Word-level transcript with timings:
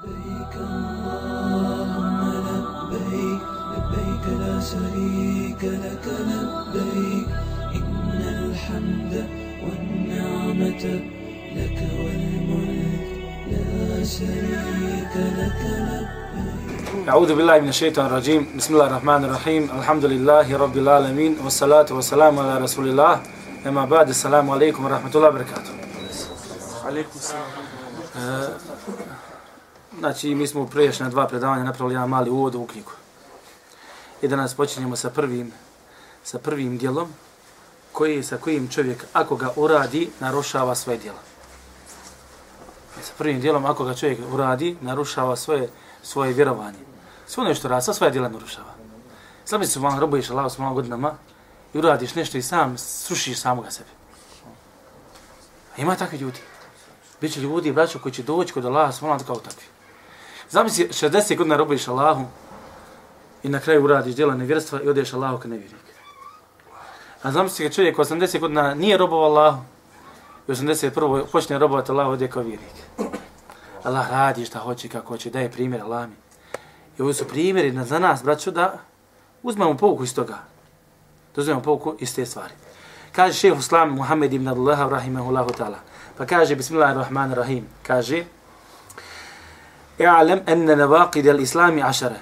لبيك 0.00 0.54
اللهم 0.56 2.20
لبيك 2.46 3.42
لبيك 3.72 4.24
لا 4.40 4.54
شريك 4.60 5.62
لك 5.84 6.06
لبيك. 6.28 7.28
إن 7.76 8.20
الحمد 8.38 9.12
والنعمة 9.64 10.84
لك 11.56 11.78
والملك 12.00 13.08
لا 13.52 14.04
شريك 14.04 15.14
لك 15.38 15.60
لبيك. 15.88 17.08
أعوذ 17.08 17.30
بالله 17.34 17.58
من 17.60 17.68
الشيطان 17.68 18.06
الرجيم. 18.06 18.42
بسم 18.56 18.74
الله 18.74 18.86
الرحمن 18.86 19.24
الرحيم. 19.24 19.62
الحمد 19.78 20.04
لله 20.04 20.46
رب 20.64 20.76
العالمين 20.76 21.32
والصلاة 21.44 21.86
والسلام 21.90 22.38
على 22.38 22.58
رسول 22.64 22.88
الله. 22.88 23.20
أما 23.66 23.84
بعد 23.84 24.08
السلام 24.08 24.50
عليكم 24.50 24.84
ورحمة 24.84 25.12
الله 25.14 25.28
وبركاته. 25.28 25.72
Alaikum 26.88 27.20
salam. 27.20 27.44
Znači, 29.98 30.34
mi 30.34 30.46
smo 30.46 30.62
u 30.62 30.66
priješnja 30.66 31.08
dva 31.08 31.26
predavanja 31.26 31.64
napravili 31.64 31.94
jedan 31.94 32.08
mali 32.08 32.30
uvod 32.30 32.54
u 32.54 32.66
knjigu. 32.66 32.90
I 34.22 34.28
danas 34.28 34.54
počinjemo 34.54 34.96
sa 34.96 35.10
prvim, 35.10 35.52
sa 36.24 36.38
prvim 36.38 36.78
dijelom 36.78 37.08
koji, 37.92 38.22
sa 38.22 38.36
kojim 38.36 38.68
čovjek, 38.68 39.04
ako 39.12 39.36
ga 39.36 39.52
uradi, 39.56 40.10
narušava 40.20 40.74
svoje 40.74 40.98
dijelo. 40.98 41.18
Sa 43.02 43.12
prvim 43.18 43.40
dijelom, 43.40 43.66
ako 43.66 43.84
ga 43.84 43.94
čovjek 43.94 44.18
uradi, 44.32 44.76
narušava 44.80 45.36
svoje, 45.36 45.68
svoje 46.02 46.32
vjerovanje. 46.32 46.78
Sve 47.26 47.44
ono 47.44 47.54
što 47.54 47.68
radi, 47.68 47.84
sva 47.84 47.94
svoje 47.94 48.10
dijela 48.10 48.28
narušava. 48.28 48.74
Slabi 49.44 49.66
se 49.66 49.80
malo 49.80 50.00
robuješ 50.00 50.30
Allah 50.30 50.52
s 50.52 50.58
malo 50.58 50.74
godinama 50.74 51.14
i 51.74 51.78
uradiš 51.78 52.14
nešto 52.14 52.38
i 52.38 52.42
sam 52.42 52.78
srušiš 52.78 53.40
samoga 53.40 53.70
sebe. 53.70 53.90
A 55.76 55.82
ima 55.82 55.96
takvi 55.96 56.18
ljudi. 56.18 56.40
Biće 57.20 57.40
ljudi, 57.40 57.72
braćo, 57.72 57.98
koji 57.98 58.12
će 58.12 58.22
doći 58.22 58.52
kod 58.52 58.64
Allah 58.64 58.94
s 58.94 59.00
kao 59.26 59.36
takvi. 59.36 59.79
Zamisli, 60.50 60.88
60 60.88 61.36
godina 61.36 61.56
robiš 61.56 61.88
Allahu 61.88 62.24
i 63.42 63.48
na 63.48 63.60
kraju 63.60 63.84
uradiš 63.84 64.14
djela 64.14 64.34
nevjerstva 64.34 64.80
i 64.82 64.88
odeš 64.88 65.12
Allahu 65.12 65.38
kao 65.38 65.50
nevjernik. 65.50 65.80
A 67.22 67.32
zamisli 67.32 67.64
kad 67.64 67.74
čovjek 67.74 67.96
80 67.96 68.40
godina 68.40 68.74
nije 68.74 68.96
robovao 68.96 69.30
Allahu 69.30 69.62
i 70.48 70.50
81. 70.50 71.26
počne 71.32 71.58
robovati 71.58 71.92
Allahu 71.92 72.10
odje 72.10 72.28
kao 72.28 72.42
vjernik. 72.42 72.72
Allah 73.82 74.10
radi 74.10 74.44
šta 74.44 74.58
hoće, 74.58 74.88
kako 74.88 75.08
hoće, 75.08 75.30
daje 75.30 75.50
primjer 75.50 75.82
Allah 75.82 76.08
mi. 76.08 76.14
I 76.98 77.02
ovo 77.02 77.12
su 77.12 77.28
primjeri 77.28 77.84
za 77.84 77.98
nas, 77.98 78.22
braćo, 78.22 78.50
da 78.50 78.78
uzmemo 79.42 79.76
pouku 79.76 80.04
iz 80.04 80.14
toga. 80.14 80.38
Da 81.34 81.40
uzmemo 81.40 81.62
pouku 81.62 81.96
iz 81.98 82.14
te 82.14 82.26
stvari. 82.26 82.52
Kaže 83.12 83.34
šeho 83.34 83.56
Islam 83.58 83.90
Muhammed 83.90 84.32
ibn 84.32 84.48
Abdullah, 84.48 84.90
rahimahullahu 84.90 85.50
ta'ala. 85.50 85.78
Pa 86.18 86.26
kaže, 86.26 86.56
bismillahirrahmanirrahim, 86.56 87.66
kaže, 87.82 88.24
i'lam 90.00 90.40
anna 90.46 90.74
nawaqid 90.74 91.28
al-islam 91.30 91.78
ašara. 91.82 92.16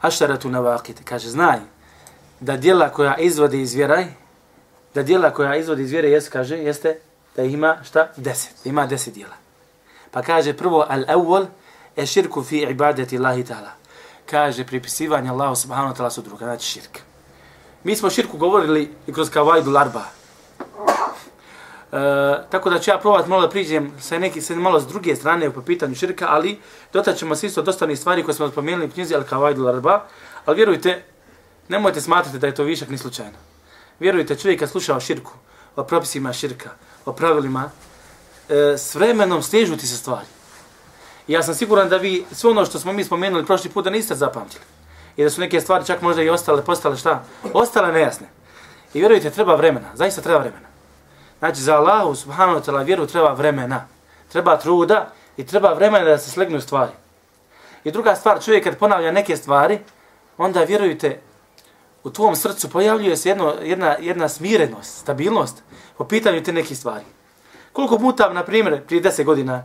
asharatu 0.00 0.48
nawaqid. 0.48 1.04
Kaže 1.04 1.28
znaj 1.28 1.58
da 2.40 2.56
djela 2.56 2.88
koja 2.88 3.16
izvodi 3.16 3.60
iz 3.60 3.74
vjere 3.74 4.06
da 4.94 5.02
djela 5.02 5.30
koja 5.30 5.56
izvodi 5.56 5.82
iz 5.82 5.90
vjere 5.90 6.10
jest 6.10 6.28
kaže 6.28 6.56
jeste 6.56 6.98
da 7.36 7.42
ima 7.42 7.76
šta? 7.84 8.08
10 8.16 8.48
da 8.64 8.70
ima 8.70 8.88
10 8.88 9.10
djela. 9.10 9.34
Pa 10.10 10.22
kaže 10.22 10.52
prvo 10.52 10.86
al-awwal 10.90 11.46
ashirku 11.96 12.42
fi 12.42 12.58
ibadati 12.58 13.18
Allah 13.18 13.36
ta'ala. 13.36 13.72
Kaže 14.30 14.66
pripisivanje 14.66 15.30
Allahu 15.30 15.56
subhanahu 15.56 15.94
wa 15.94 15.98
ta'ala 15.98 16.10
su 16.10 16.22
druga. 16.22 16.44
Znači 16.44 16.66
širk. 16.66 16.98
Mi 17.84 17.96
smo 17.96 18.10
širku 18.10 18.36
govorili 18.36 18.94
i 19.06 19.12
kroz 19.12 19.30
kavajdu 19.30 19.76
arba 19.76 20.04
E, 21.96 21.98
tako 22.50 22.70
da 22.70 22.78
ću 22.78 22.90
ja 22.90 22.98
probati 22.98 23.30
malo 23.30 23.42
da 23.42 23.48
priđem 23.48 23.92
sa 24.00 24.18
neki 24.18 24.40
sa 24.40 24.54
malo 24.54 24.80
s 24.80 24.86
druge 24.86 25.16
strane 25.16 25.50
po 25.50 25.62
pitanju 25.62 25.94
širka, 25.94 26.26
ali 26.28 26.58
dotaćemo 26.92 27.34
se 27.36 27.46
isto 27.46 27.62
dosta 27.62 27.96
stvari 27.96 28.22
koje 28.22 28.34
smo 28.34 28.48
spomenuli 28.48 28.86
u 28.86 28.90
knjizi 28.90 29.14
Al-Kawaidu 29.14 29.64
Larba, 29.64 30.04
ali 30.44 30.56
vjerujte, 30.56 31.04
nemojte 31.68 32.00
smatrati 32.00 32.38
da 32.38 32.46
je 32.46 32.54
to 32.54 32.64
višak 32.64 32.88
ni 32.88 32.98
slučajno. 32.98 33.38
Vjerujte, 34.00 34.36
čovjek 34.36 34.60
kad 34.60 34.70
sluša 34.70 34.96
o 34.96 35.00
širku, 35.00 35.32
o 35.76 35.84
propisima 35.84 36.32
širka, 36.32 36.70
o 37.04 37.12
pravilima, 37.12 37.70
e, 38.48 38.78
s 38.78 38.94
vremenom 38.94 39.42
stežu 39.42 39.76
ti 39.76 39.86
se 39.86 39.96
stvari. 39.96 40.26
I 41.28 41.32
ja 41.32 41.42
sam 41.42 41.54
siguran 41.54 41.88
da 41.88 41.96
vi 41.96 42.24
sve 42.32 42.50
ono 42.50 42.64
što 42.64 42.78
smo 42.78 42.92
mi 42.92 43.04
spomenuli 43.04 43.46
prošli 43.46 43.70
put 43.70 43.84
da 43.84 43.90
niste 43.90 44.14
zapamtili. 44.14 44.64
I 45.16 45.24
da 45.24 45.30
su 45.30 45.40
neke 45.40 45.60
stvari 45.60 45.86
čak 45.86 46.02
možda 46.02 46.22
i 46.22 46.28
ostale, 46.28 46.64
postale 46.64 46.96
šta? 46.96 47.24
Ostale 47.52 47.92
nejasne. 47.92 48.26
I 48.94 48.98
vjerujte, 48.98 49.30
treba 49.30 49.54
vremena, 49.54 49.88
zaista 49.94 50.22
treba 50.22 50.38
vremena. 50.38 50.75
Znači, 51.38 51.60
za 51.60 51.76
Allahu 51.76 52.14
subhanahu 52.14 52.58
wa 52.58 52.64
ta'ala 52.64 52.84
vjeru 52.84 53.06
treba 53.06 53.32
vremena. 53.32 53.88
Treba 54.28 54.56
truda 54.56 55.12
i 55.36 55.46
treba 55.46 55.72
vremena 55.72 56.04
da 56.04 56.18
se 56.18 56.30
slegnu 56.30 56.60
stvari. 56.60 56.92
I 57.84 57.90
druga 57.90 58.14
stvar, 58.14 58.42
čovjek 58.44 58.64
kad 58.64 58.78
ponavlja 58.78 59.12
neke 59.12 59.36
stvari, 59.36 59.78
onda 60.38 60.62
vjerujte, 60.62 61.20
u 62.04 62.10
tvom 62.10 62.36
srcu 62.36 62.70
pojavljuje 62.70 63.16
se 63.16 63.28
jedno, 63.28 63.54
jedna, 63.62 63.96
jedna 64.00 64.28
smirenost, 64.28 64.98
stabilnost 64.98 65.62
po 65.98 66.04
pitanju 66.04 66.42
te 66.42 66.52
neke 66.52 66.74
stvari. 66.74 67.04
Koliko 67.72 67.98
puta, 67.98 68.32
na 68.32 68.44
primjer, 68.44 68.86
prije 68.86 69.02
deset 69.02 69.26
godina, 69.26 69.64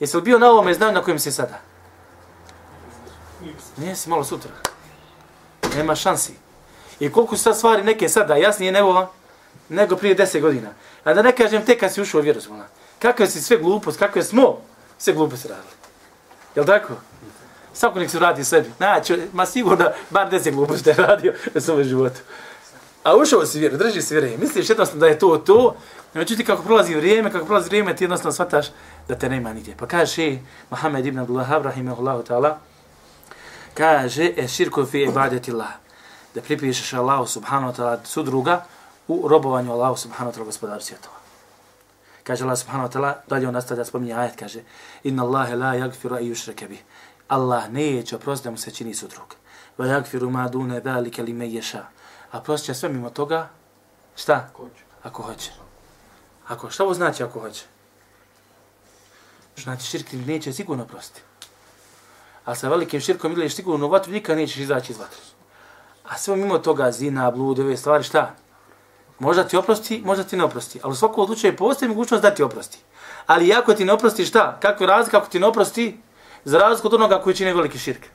jesi 0.00 0.16
li 0.16 0.22
bio 0.22 0.38
na 0.38 0.50
ovome 0.50 0.74
znanju 0.74 0.92
na 0.92 1.02
kojem 1.02 1.18
si 1.18 1.32
sada? 1.32 1.58
Nije 3.76 3.96
si 3.96 4.10
malo 4.10 4.24
sutra. 4.24 4.50
Nema 5.76 5.94
šansi. 5.94 6.32
I 7.00 7.12
koliko 7.12 7.36
su 7.36 7.42
sad 7.42 7.56
stvari 7.56 7.82
neke 7.82 8.08
sada 8.08 8.36
jasnije 8.36 8.72
nego, 8.72 9.06
nego 9.68 9.96
prije 9.96 10.14
deset 10.14 10.42
godina. 10.42 10.68
A 11.04 11.14
da 11.14 11.22
ne 11.22 11.32
kažem 11.32 11.64
te 11.64 11.78
kad 11.78 11.92
si 11.92 12.00
ušao 12.00 12.20
u 12.20 12.22
vjeru 12.22 12.40
zvona. 12.40 12.64
Kakve 12.98 13.26
si 13.26 13.42
sve 13.42 13.58
glupost, 13.58 13.98
kakve 13.98 14.22
smo 14.22 14.58
sve 14.98 15.12
gluposti 15.12 15.48
radili. 15.48 15.74
Jel 16.54 16.64
tako? 16.64 16.94
Svako 17.74 17.98
nek 17.98 18.10
se 18.10 18.18
radi 18.18 18.44
sebi. 18.44 18.70
Znači, 18.76 19.18
ma 19.32 19.46
sigurno 19.46 19.90
bar 20.10 20.30
deset 20.30 20.54
gluposti 20.54 20.90
je 20.90 20.94
radio 20.94 21.34
u 21.54 21.60
svome 21.60 21.84
životu. 21.84 22.20
A 23.02 23.16
ušao 23.16 23.46
si 23.46 23.58
vjeru, 23.58 23.76
drži 23.76 24.02
se 24.02 24.20
vjeru. 24.20 24.38
Misliš 24.40 24.70
jednostavno 24.70 25.00
da 25.00 25.06
je 25.06 25.18
to 25.18 25.38
to, 25.38 25.76
međutim 26.14 26.46
kako 26.46 26.62
prolazi 26.62 26.94
vrijeme, 26.94 27.32
kako 27.32 27.46
prolazi 27.46 27.68
vrijeme, 27.68 27.96
ti 27.96 28.04
jednostavno 28.04 28.32
shvataš 28.32 28.66
da 29.08 29.14
te 29.14 29.28
nema 29.28 29.52
nigdje. 29.52 29.74
Pa 29.76 29.86
kaže 29.86 30.12
še, 30.12 30.38
Mohamed 30.70 31.06
ibn 31.06 31.18
Abdullah, 31.18 31.50
rahimahullahu 31.50 32.22
ta'ala, 32.22 32.58
kaže, 33.74 34.32
e 34.36 34.48
širko 34.48 34.86
fi 34.86 35.02
ibadeti 35.02 35.50
Allah. 35.52 35.72
Da 36.34 36.40
pripišeš 36.40 36.92
Allahu 36.92 37.26
subhanahu 37.26 37.72
wa 37.72 37.76
ta'ala 37.76 37.98
sudruga, 38.04 38.64
u 39.12 39.28
robovanju 39.28 39.72
Allahu 39.72 39.96
subhanahu 39.96 40.32
wa 40.32 40.38
ta'ala 40.38 40.44
gospodaru 40.44 40.80
svjetova. 40.80 41.16
Kaže 42.24 42.44
Allah 42.44 42.58
subhanahu 42.58 42.88
wa 42.88 42.92
ta'ala, 42.92 43.14
dalje 43.28 43.48
on 43.48 43.54
nastavlja 43.54 43.84
spominje 43.84 44.14
ajet, 44.14 44.36
kaže 44.38 44.62
Inna 45.04 45.24
Allahe 45.24 45.56
la 45.56 45.74
yagfiru 45.74 46.20
i 46.20 46.30
yušreke 46.30 46.68
bih. 46.68 46.82
Allah 47.28 47.70
neće 47.70 48.16
oprostiti 48.16 48.46
da 48.46 48.50
mu 48.50 48.56
se 48.56 48.70
čini 48.70 48.94
sudrug. 48.94 49.34
Va 49.78 49.86
yagfiru 49.86 50.30
ma 50.30 50.48
dune 50.48 50.80
dhalike 50.80 51.22
li 51.22 51.32
me 51.32 51.50
ješa. 51.50 51.84
A 52.30 52.40
prosit 52.40 52.66
će 52.66 52.74
sve 52.74 52.88
mimo 52.88 53.10
toga, 53.10 53.48
šta? 54.16 54.48
Ako 55.02 55.22
hoće. 55.22 55.50
Ako, 56.48 56.70
šta 56.70 56.84
ovo 56.84 56.94
znači 56.94 57.22
ako 57.22 57.40
hoće? 57.40 57.64
Znači 59.56 59.86
širk 59.86 60.12
neće 60.12 60.52
sigurno 60.52 60.84
prostiti. 60.84 61.20
A 62.44 62.54
sa 62.54 62.68
velikim 62.68 63.00
širkom 63.00 63.32
ideš 63.32 63.54
sigurno 63.54 63.86
u 63.86 63.90
vatru, 63.90 64.12
nikad 64.12 64.36
nećeš 64.36 64.56
izaći 64.56 64.92
iz 64.92 64.98
vatru. 64.98 65.20
A 66.04 66.18
sve 66.18 66.36
mimo 66.36 66.58
toga, 66.58 66.92
zina, 66.92 67.30
blud, 67.30 67.58
ove 67.58 67.76
stvari, 67.76 68.04
šta? 68.04 68.34
Možda 69.22 69.44
ti 69.44 69.56
oprosti, 69.56 70.02
možda 70.04 70.24
ti 70.24 70.36
ne 70.36 70.44
oprosti. 70.44 70.80
Ali 70.82 70.92
u 70.92 70.94
svakom 70.94 71.26
slučaju 71.26 71.56
postoji 71.56 71.88
mogućnost 71.88 72.22
da 72.22 72.34
ti 72.34 72.42
oprosti. 72.42 72.78
Ali 73.26 73.52
ako 73.52 73.74
ti 73.74 73.84
ne 73.84 73.92
oprosti 73.92 74.24
šta? 74.24 74.58
Kako 74.62 74.84
je 74.84 74.88
razlika 74.88 75.18
ako 75.18 75.28
ti 75.28 75.40
ne 75.40 75.46
oprosti? 75.46 76.00
Za 76.44 76.58
razliku 76.58 76.88
od 76.88 76.94
onoga 76.94 77.20
koji 77.22 77.36
čini 77.36 77.52
veliki 77.52 77.78
širk. 77.78 78.06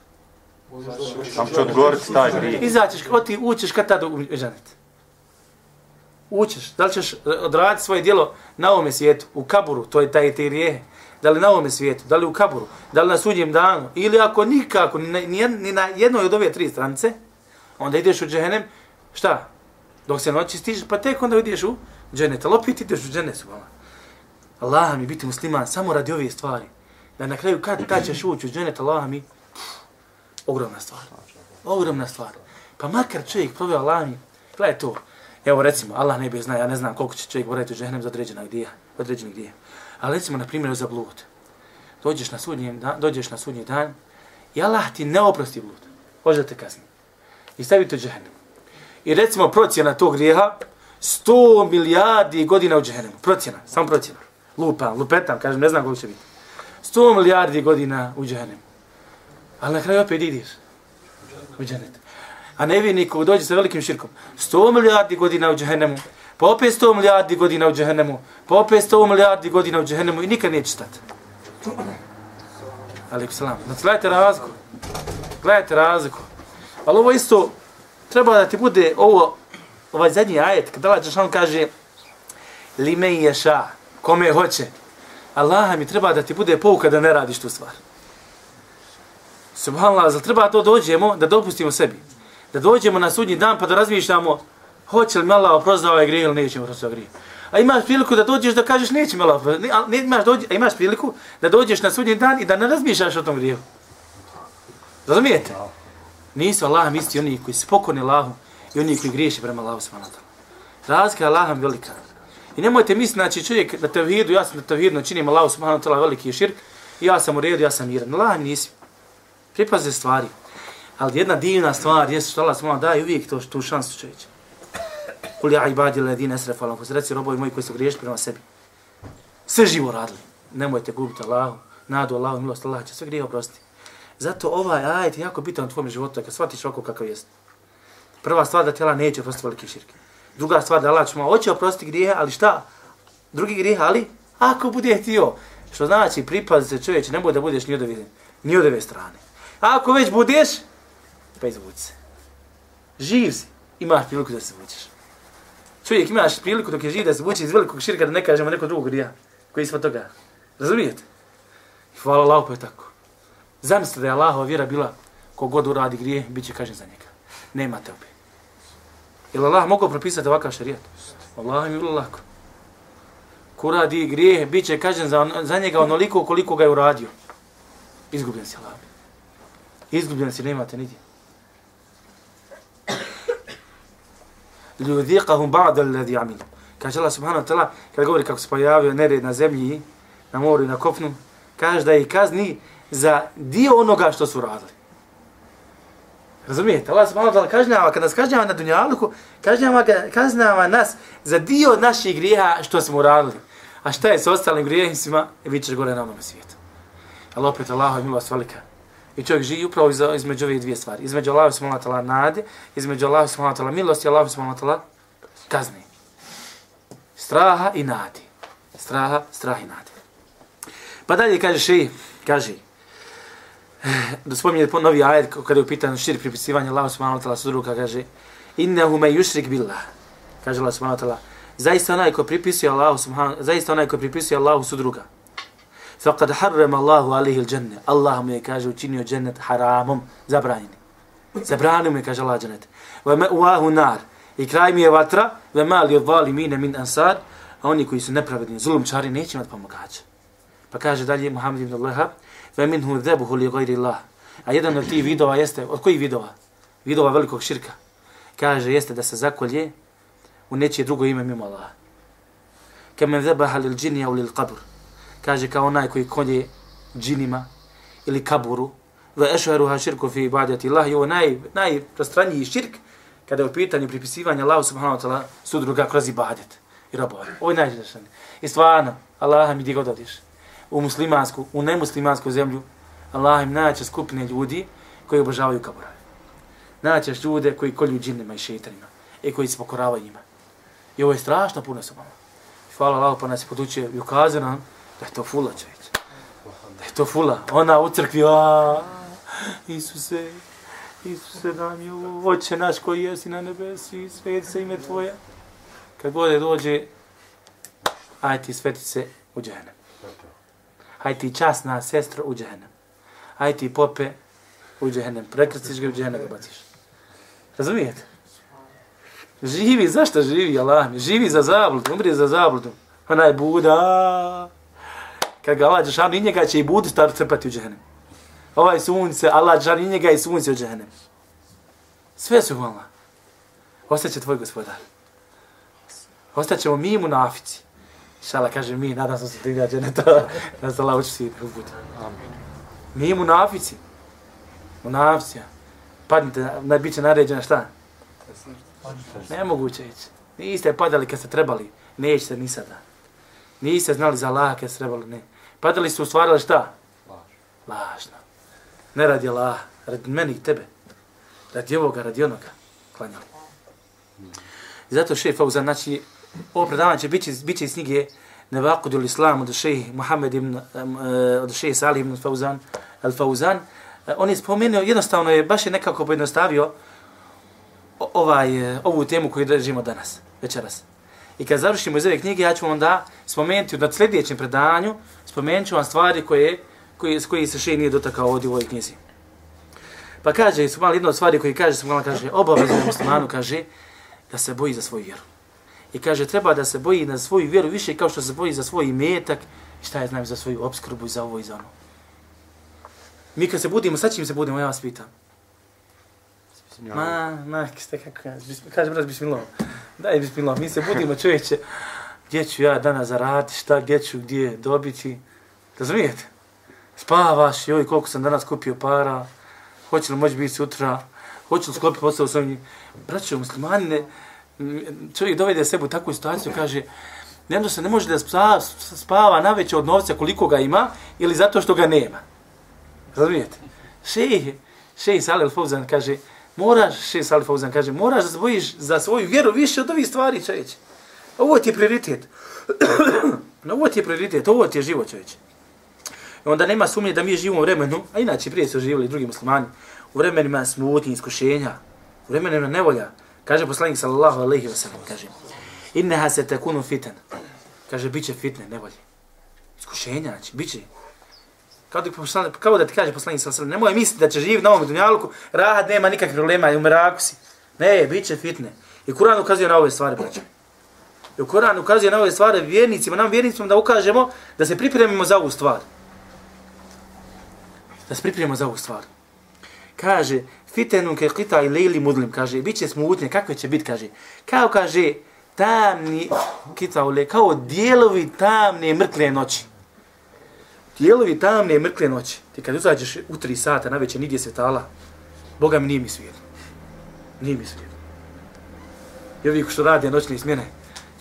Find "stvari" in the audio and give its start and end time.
26.29-26.65, 119.91-120.27, 210.75-211.03, 385.85-386.25, 391.15-391.39, 440.07-440.43, 469.91-470.15, 472.31-472.61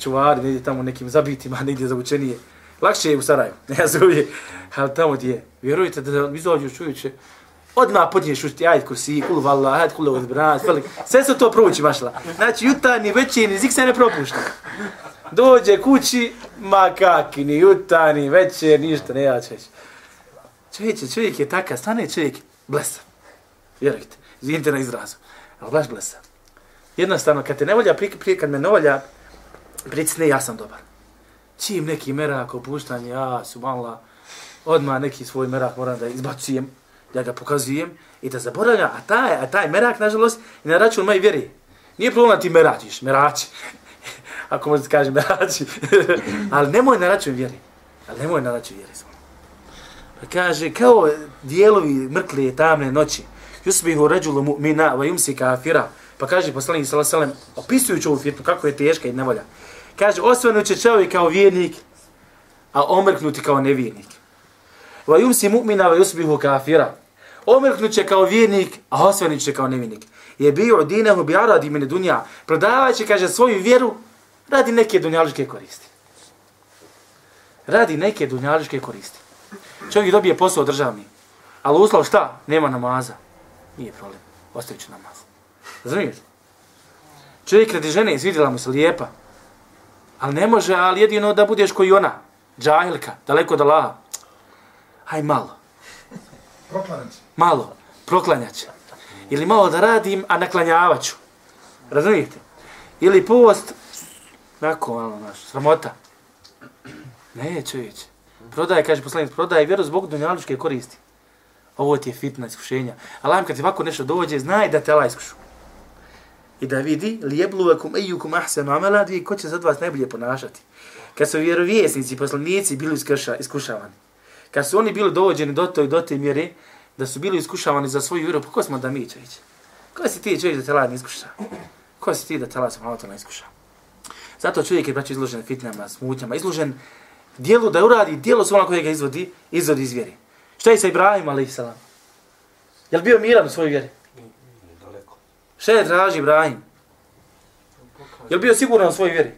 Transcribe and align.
čuvari, 0.01 0.43
negdje 0.43 0.63
tamo 0.63 0.83
nekim 0.83 1.11
zabitima, 1.11 1.61
negdje 1.67 1.89
za 1.89 1.95
učenije. 1.95 2.39
Lakše 2.83 3.11
je 3.11 3.17
u 3.17 3.23
Sarajevu, 3.23 3.55
ne 3.69 3.77
ja 3.81 4.05
uvijek, 4.05 4.29
ali 4.75 4.95
tamo 4.95 5.13
gdje 5.13 5.31
je. 5.31 5.45
Vjerujte 5.63 6.01
da 6.01 6.31
izađu 6.35 6.71
čujuće, 6.71 7.13
odmah 7.77 8.09
podniješ 8.13 8.45
ušti, 8.45 8.67
ajde 8.67 8.87
kursi, 8.87 9.23
kulu 9.29 9.41
valla, 9.41 9.73
ajde 9.73 9.95
kulu 9.95 10.15
odbran, 10.15 10.61
sve 11.07 11.25
se 11.25 11.39
to 11.39 11.51
proći 11.51 11.83
mašla. 11.83 12.13
Znači, 12.37 12.67
jutarnji, 12.67 13.13
večerni, 13.13 13.59
zik 13.59 13.73
se 13.73 13.87
ne 13.87 13.95
propušta. 13.95 14.37
Dođe 15.31 15.83
kući, 15.83 16.33
ma 16.61 16.91
kaki, 16.99 17.45
ni 17.45 17.59
jutarnji, 17.59 18.29
večer, 18.29 18.81
ništa, 18.81 19.15
ne 19.15 19.23
ja 19.23 19.41
čeć. 19.41 19.61
Čovječe, 20.77 21.09
čovjek 21.09 21.39
je 21.41 21.49
takav, 21.49 21.77
stane 21.77 22.11
čovjek, 22.11 22.37
blesa. 22.67 23.01
Vjerujte, 23.81 24.17
izvinite 24.43 24.73
na 24.73 24.79
izrazu, 24.79 25.17
ali 25.61 25.73
baš 25.73 25.89
blesa. 25.89 26.17
Jednostavno, 26.97 27.43
kad 27.43 27.57
te 27.57 27.67
ne 27.67 27.75
volja, 27.75 27.95
pri, 27.95 28.11
pri, 28.11 28.39
kad 28.39 28.51
me 28.51 28.59
ne 28.59 28.69
volja, 28.69 29.01
pricne, 29.85 30.29
ja 30.29 30.41
sam 30.41 30.57
dobar. 30.57 30.79
Čim 31.59 31.85
neki 31.85 32.13
merak, 32.13 32.55
opuštanje, 32.55 33.09
ja, 33.11 33.45
subhanallah, 33.45 33.99
odmah 34.65 35.01
neki 35.01 35.25
svoj 35.25 35.47
merak 35.47 35.77
moram 35.77 35.99
da 35.99 36.09
izbacujem, 36.09 36.71
da 37.17 37.23
ga 37.23 37.33
pokazujem 37.33 37.91
i 38.23 38.31
da 38.31 38.39
zaboravljam, 38.39 38.91
a 38.97 39.01
taj, 39.07 39.35
a 39.35 39.47
taj 39.47 39.69
merak, 39.69 40.01
nažalost, 40.01 40.41
i 40.65 40.69
na 40.69 40.79
račun 40.79 41.05
moje 41.05 41.21
vjeri. 41.21 41.51
Nije 41.99 42.11
problem 42.11 42.37
da 42.37 42.41
ti 42.41 42.51
meračiš, 42.51 43.03
merači. 43.03 43.47
Ako 44.55 44.71
možete 44.71 44.89
kažem 44.89 45.15
merači. 45.15 45.65
ali 46.55 46.73
nemoj 46.73 46.99
na 46.99 47.09
račun 47.09 47.35
vjeri. 47.35 47.55
Ali 48.09 48.21
nemoj 48.21 48.41
na 48.41 48.53
račun 48.53 48.77
vjeri. 48.77 48.93
Pa 50.21 50.27
kaže, 50.33 50.71
kao 50.73 51.09
dijelovi 51.43 51.89
mrkle 51.89 52.57
tamne 52.57 52.93
noći, 52.93 53.23
yusbihu 53.65 54.09
ređulu 54.09 54.43
mu'mina 54.43 54.97
wa 54.97 55.05
yumsi 55.11 55.37
kafira. 55.39 55.89
Pa 56.19 56.27
kaže 56.27 56.53
poslanik 56.53 56.87
sallallahu 56.87 57.17
alejhi 57.17 57.31
ve 57.31 57.37
sellem 57.37 57.65
opisujući 57.65 58.09
ovu 58.09 58.19
fitnu 58.19 58.45
kako 58.45 58.67
je 58.67 58.77
teška 58.77 59.09
i 59.09 59.13
nevolja. 59.13 59.43
Kaže 59.99 60.23
osvanuće 60.23 60.77
čovjek 60.77 61.13
kao 61.13 61.29
vjernik, 61.29 61.77
a 62.73 62.83
omrknuti 62.83 63.43
kao 63.43 63.61
nevjernik. 63.61 64.07
Wa 65.07 65.21
yumsi 65.21 65.51
mu'mina 65.51 65.89
wa 65.89 65.99
yusbihu 65.99 66.39
kafira. 66.39 66.95
Omrknuće 67.47 68.07
kao 68.07 68.23
vjernik, 68.23 68.79
a 68.91 69.07
osvanuće 69.07 69.55
kao 69.55 69.69
nevinik. 69.69 70.07
Je 70.39 70.53
bio 70.53 70.85
dinahu 70.85 71.25
bi 71.25 71.37
aradi 71.37 71.71
min 71.71 71.89
dunja. 71.89 72.21
Prodavaće 72.47 73.07
kaže 73.07 73.29
svoju 73.29 73.63
vjeru 73.63 73.95
radi 74.49 74.73
neke 74.73 74.99
dunjaličke 74.99 75.47
koristi. 75.47 75.87
Radi 77.67 77.97
neke 77.97 78.27
dunjaličke 78.27 78.81
koristi. 78.81 79.19
Čovjek 79.93 80.13
dobije 80.13 80.37
posao 80.37 80.65
državni. 80.65 81.05
Ali 81.63 81.79
uslov 81.79 82.05
šta? 82.05 82.41
Nema 82.47 82.69
namaza. 82.69 83.13
Nije 83.79 83.93
problem. 83.93 84.21
Ostavit 84.55 84.83
ću 84.83 84.91
namaz. 84.91 85.17
Razumijete? 85.85 86.19
Čovjek 87.47 87.73
radi 87.73 87.91
žene 87.91 88.15
izvidjela 88.15 88.51
mu 88.51 88.59
se 88.59 88.71
lijepa. 88.71 89.09
Ali 90.21 90.35
ne 90.35 90.47
može, 90.47 90.75
ali 90.75 91.01
jedino 91.01 91.35
da 91.35 91.47
budeš 91.47 91.73
koji 91.73 91.93
ona. 91.93 92.13
Džahilka, 92.61 93.13
daleko 93.27 93.55
od 93.55 93.61
Allaha. 93.61 93.95
Haj 95.05 95.23
malo. 95.23 95.57
Proklanjač. 96.71 97.15
Malo. 97.37 97.73
Proklanjač. 98.07 98.65
Ili 99.31 99.47
malo 99.47 99.71
da 99.71 99.81
radim, 99.81 100.25
a 100.29 100.39
naklanjavaću. 100.39 101.15
Razumijete? 101.91 102.37
Ili 103.01 103.27
post, 103.27 103.75
Nako, 104.61 104.95
malo, 104.95 105.19
naš, 105.19 105.39
sramota. 105.39 105.95
Ne, 107.35 107.63
čovječ. 107.71 107.95
Prodaj, 108.51 108.85
kaže 108.85 109.03
poslanic, 109.03 109.33
prodaj 109.33 109.65
vjeru 109.65 109.85
zbog 109.85 110.09
dunjalučke 110.09 110.57
koristi. 110.57 110.97
Ovo 111.77 111.97
ti 111.97 112.11
je 112.11 112.15
fitna 112.15 112.47
iskušenja. 112.47 112.95
Allah 113.23 113.47
kad 113.47 113.57
ti 113.57 113.63
ovako 113.63 113.85
nešto 113.85 114.05
dođe, 114.05 114.39
znaj 114.39 114.69
da 114.69 114.81
te 114.81 114.93
Allah 114.93 115.07
iskušu. 115.07 115.35
I 116.61 116.67
da 116.67 116.79
vidi, 116.79 117.21
lijebluvakum 117.23 117.97
ejukum 117.97 118.35
ahsenu 118.35 118.73
amela, 118.73 119.05
dvije 119.05 119.25
ko 119.25 119.37
će 119.37 119.49
za 119.49 119.57
vas 119.57 119.81
najbolje 119.81 120.09
ponašati. 120.09 120.61
Kad 121.15 121.31
su 121.31 121.39
vjerovjesnici, 121.39 122.17
poslanici 122.17 122.77
bili 122.77 122.95
iskuša, 122.95 123.37
iskušavani. 123.37 123.95
Kad 124.57 124.69
su 124.69 124.79
oni 124.79 124.93
bili 124.93 125.13
dovođeni 125.13 125.53
do 125.53 125.67
to 125.67 125.83
i 125.83 125.89
do 125.89 126.01
te 126.01 126.19
mjere, 126.19 126.49
da 126.97 127.07
su 127.07 127.21
bili 127.21 127.39
iskušavani 127.39 127.89
za 127.89 128.01
svoju 128.01 128.23
vjeru, 128.23 128.43
pa 128.43 128.49
ko 128.49 128.63
smo 128.63 128.79
da 128.79 128.91
mi 128.91 129.09
čovječ? 129.09 129.31
Ko 129.95 130.09
si 130.09 130.23
ti 130.23 130.41
čovječ 130.41 130.57
da 130.57 130.63
te 130.63 130.73
Allah 130.73 130.89
ne 130.89 130.95
iskuša? 130.95 131.27
Ko 132.01 132.15
si 132.15 132.27
ti 132.29 132.39
da 132.39 132.47
te 132.47 132.59
Allah 132.59 133.05
ne 133.09 133.17
iskuša? 133.17 133.45
Zato 134.41 134.63
čovjek 134.63 134.89
je 134.89 134.95
braćo 134.95 135.13
izložen 135.13 135.43
fitnama, 135.43 135.89
smutnjama, 135.89 136.37
izložen 136.37 136.73
dijelu 137.39 137.71
da 137.71 137.85
uradi 137.85 138.17
dijelo 138.17 138.45
svojom 138.45 138.67
koje 138.67 138.83
ga 138.83 138.91
izvodi, 138.91 139.33
izvodi 139.51 139.83
iz 139.83 139.93
vjeri. 139.93 140.17
Šta 140.59 140.71
je 140.71 140.79
sa 140.79 140.89
Ibrahim, 140.89 141.29
alaih 141.29 141.55
salam? 141.55 141.77
Je 142.91 142.99
li 142.99 143.05
bio 143.05 143.19
miran 143.19 143.47
u 143.47 143.51
svojoj 143.51 143.71
vjeri? 143.71 143.89
Daleko. 144.85 145.19
Šta 145.59 145.73
je 145.73 145.85
traži 145.85 146.19
Ibrahim? 146.19 146.65
Je 148.31 148.37
li 148.37 148.43
bio 148.43 148.55
siguran 148.55 148.89
u 148.89 148.93
svojoj 148.93 149.13
vjeri? 149.13 149.33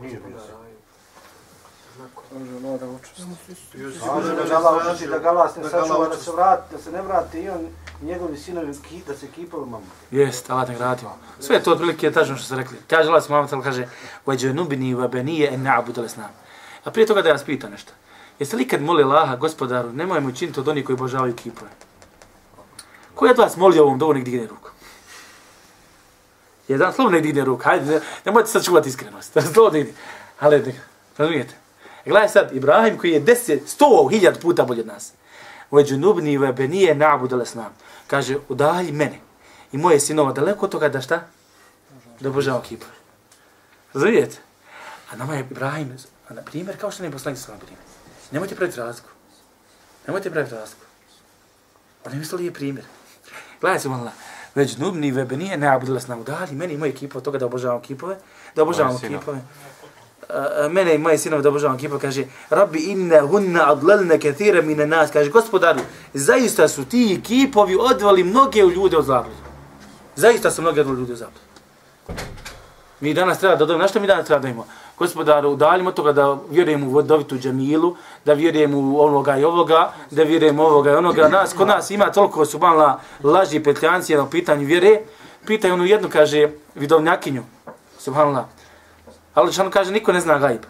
Nije 0.00 0.20
bio 0.20 0.57
Kaže 4.06 4.34
da 4.34 4.44
gala 4.44 4.92
uči, 4.94 5.06
da 5.06 5.18
gala 5.18 5.48
se 5.48 5.60
ne 5.60 5.68
sačuva, 5.68 6.08
da 6.08 6.16
se 6.16 6.30
vrati, 6.32 6.74
da 6.74 6.82
se 6.82 6.92
ne 6.92 7.02
vrati 7.02 7.40
i 7.40 7.48
on, 7.48 7.60
i 8.02 8.04
njegovi 8.04 8.36
sinovi, 8.36 8.72
ki, 8.88 9.02
da 9.06 9.14
se 9.16 9.26
kipaju 9.26 9.66
mamu. 9.66 9.86
Jest, 10.10 10.50
Allah 10.50 10.66
te 10.66 10.74
gradimo. 10.74 11.18
Sve 11.40 11.56
je 11.56 11.62
to 11.62 11.72
otprilike 11.72 12.12
tačno 12.12 12.36
što 12.36 12.46
su 12.46 12.56
rekli. 12.56 12.78
Kaže 12.90 13.08
Allah 13.08 13.24
sallallahu 13.24 13.62
kaže: 13.62 13.88
"Wa 14.26 14.46
janubni 14.46 14.94
wa 14.94 15.08
baniya 15.08 15.54
an 15.54 15.62
na'budu 15.62 16.00
al-asnam." 16.00 16.30
A 16.84 16.90
prije 16.90 17.06
toga 17.06 17.22
da 17.22 17.32
vas 17.32 17.44
pita 17.44 17.68
nešto. 17.68 17.92
Jeste 18.38 18.56
li 18.56 18.68
kad 18.68 18.82
moli 18.82 19.02
Allaha, 19.02 19.36
gospodaru, 19.36 19.92
nemoj 19.92 20.20
mu 20.20 20.32
činiti 20.32 20.60
od 20.60 20.68
onih 20.68 20.84
koji 20.84 20.94
obožavaju 20.94 21.34
kipove? 21.34 21.70
Ko 23.14 23.26
je 23.26 23.30
od 23.30 23.38
vas 23.38 23.56
molio 23.56 23.82
ovom 23.82 23.98
dovoljnik 23.98 24.24
digne 24.24 24.46
ruku? 24.46 24.70
Jedan 26.68 26.92
slobodno 26.92 27.16
nek 27.16 27.22
digne 27.22 27.44
ruku. 27.44 27.62
Hajde, 27.64 27.94
ne, 27.94 28.00
nemojte 28.24 28.50
sad 28.50 28.64
čuvati 28.64 28.88
iskrenost. 28.88 29.32
Slobodno 29.52 29.70
digne. 29.70 29.92
Ali, 30.40 30.58
ne, 30.58 30.74
razumijete? 31.18 31.67
Gledaj 32.08 32.28
sad, 32.28 32.56
Ibrahim 32.56 32.98
koji 32.98 33.10
je 33.10 33.20
deset, 33.20 33.68
sto, 33.68 34.08
hiljad 34.10 34.40
puta 34.40 34.64
bolje 34.64 34.80
od 34.80 34.86
nas. 34.86 35.12
Uveđu 35.70 35.98
nubni 35.98 36.38
ve 36.38 36.52
benije 36.52 36.94
na'budu 36.94 37.36
al-asnam. 37.36 37.70
Kaže, 38.06 38.36
udalji 38.48 38.92
mene 38.92 39.20
i 39.72 39.76
moje 39.76 40.00
sinova 40.00 40.32
daleko 40.32 40.66
od 40.66 40.72
toga 40.72 40.88
da 40.88 41.00
šta? 41.00 41.20
Da 42.20 42.28
obožavamo 42.28 42.64
kipove. 42.64 42.92
Razumijete? 43.94 44.36
A 45.12 45.16
nama 45.16 45.34
je 45.34 45.40
Ibrahim, 45.40 45.96
a 46.28 46.34
na 46.34 46.42
primjer, 46.42 46.76
kao 46.80 46.90
što 46.90 47.02
ne 47.02 47.08
je 47.08 47.12
poslanik 47.12 47.40
sa 47.40 47.52
primjer. 47.52 47.78
Nemojte 48.30 48.56
praviti 48.56 48.78
razliku. 48.78 49.08
Nemojte 50.06 50.30
praviti 50.30 50.54
razliku. 50.54 50.84
On 52.06 52.12
je 52.12 52.18
mislili 52.18 52.44
je 52.44 52.52
primjer. 52.52 52.84
Gledaj 53.60 53.80
se 53.80 53.88
malo. 53.88 54.10
Već 54.54 54.76
nubni 54.76 55.12
webe 55.12 55.36
nije 55.36 55.56
ne 55.56 55.68
abudila 55.68 56.00
s 56.00 56.06
nam 56.06 56.20
udali. 56.20 56.52
Meni 56.52 56.74
i 56.74 56.78
moje 56.78 56.90
ekipa 56.90 57.18
od 57.18 57.24
toga 57.24 57.38
da 57.38 57.46
obožavam 57.46 57.82
kipove. 57.82 58.16
Da 58.56 58.62
obožavam 58.62 58.98
kipove. 58.98 59.40
Eh, 60.28 60.64
eh, 60.64 60.68
mene 60.68 60.94
i 60.94 60.98
moje 60.98 61.18
sinove 61.18 61.42
da 61.42 61.48
obožavam 61.48 61.78
kipa, 61.78 61.98
Kaže, 61.98 62.24
Rabbi 62.50 62.78
inna 62.78 63.20
hunna 63.20 63.70
adlalne 63.72 64.20
kathira 64.20 64.62
mine 64.62 64.86
nas. 64.86 65.10
Kaže, 65.10 65.30
gospodaru, 65.30 65.80
zaista 66.14 66.68
su 66.68 66.84
ti 66.84 67.20
kipovi 67.24 67.76
odvali 67.80 68.24
mnoge 68.24 68.64
u 68.64 68.70
ljude 68.70 68.96
od 68.96 69.04
zabludu. 69.04 69.36
Zaista 70.16 70.50
su 70.50 70.62
mnoge 70.62 70.80
odvali 70.80 70.98
ljude 70.98 71.12
od 71.12 71.18
zabludu. 71.18 71.40
Mi 73.00 73.14
danas 73.14 73.38
treba 73.38 73.56
da 73.56 73.64
dojmo, 73.64 73.82
Na 73.82 73.88
što 73.88 74.00
mi 74.00 74.06
danas 74.06 74.26
treba 74.26 74.40
da 74.40 74.48
imamo? 74.48 74.66
Gospodaru, 74.98 75.50
udaljimo 75.50 75.92
toga 75.92 76.12
da 76.12 76.38
vjerujemo 76.50 76.86
u 76.86 76.90
vodovitu 76.90 77.38
džamilu, 77.38 77.96
da 78.24 78.32
vjerujemo 78.32 78.78
u 78.78 79.00
ovoga 79.00 79.36
i 79.36 79.44
ovoga, 79.44 79.92
da 80.10 80.22
vjerujemo 80.22 80.64
ovoga 80.64 80.90
i 80.90 80.94
onoga. 80.94 81.28
Nas, 81.28 81.52
kod 81.52 81.68
nas 81.68 81.90
ima 81.90 82.12
toliko 82.12 82.44
su 82.44 82.58
mala 82.58 83.00
laži 83.22 83.60
petljanci 83.60 84.14
na 84.14 84.30
pitanju 84.30 84.66
vjere. 84.66 85.00
Pitaju 85.46 85.74
onu 85.74 85.84
jednu, 85.84 86.08
kaže, 86.12 86.48
vidovnjakinju, 86.74 87.42
subhanallah. 87.98 88.57
Ali 89.38 89.52
što 89.52 89.70
kaže, 89.70 89.92
niko 89.92 90.12
ne 90.12 90.20
zna 90.20 90.38
gajb. 90.38 90.62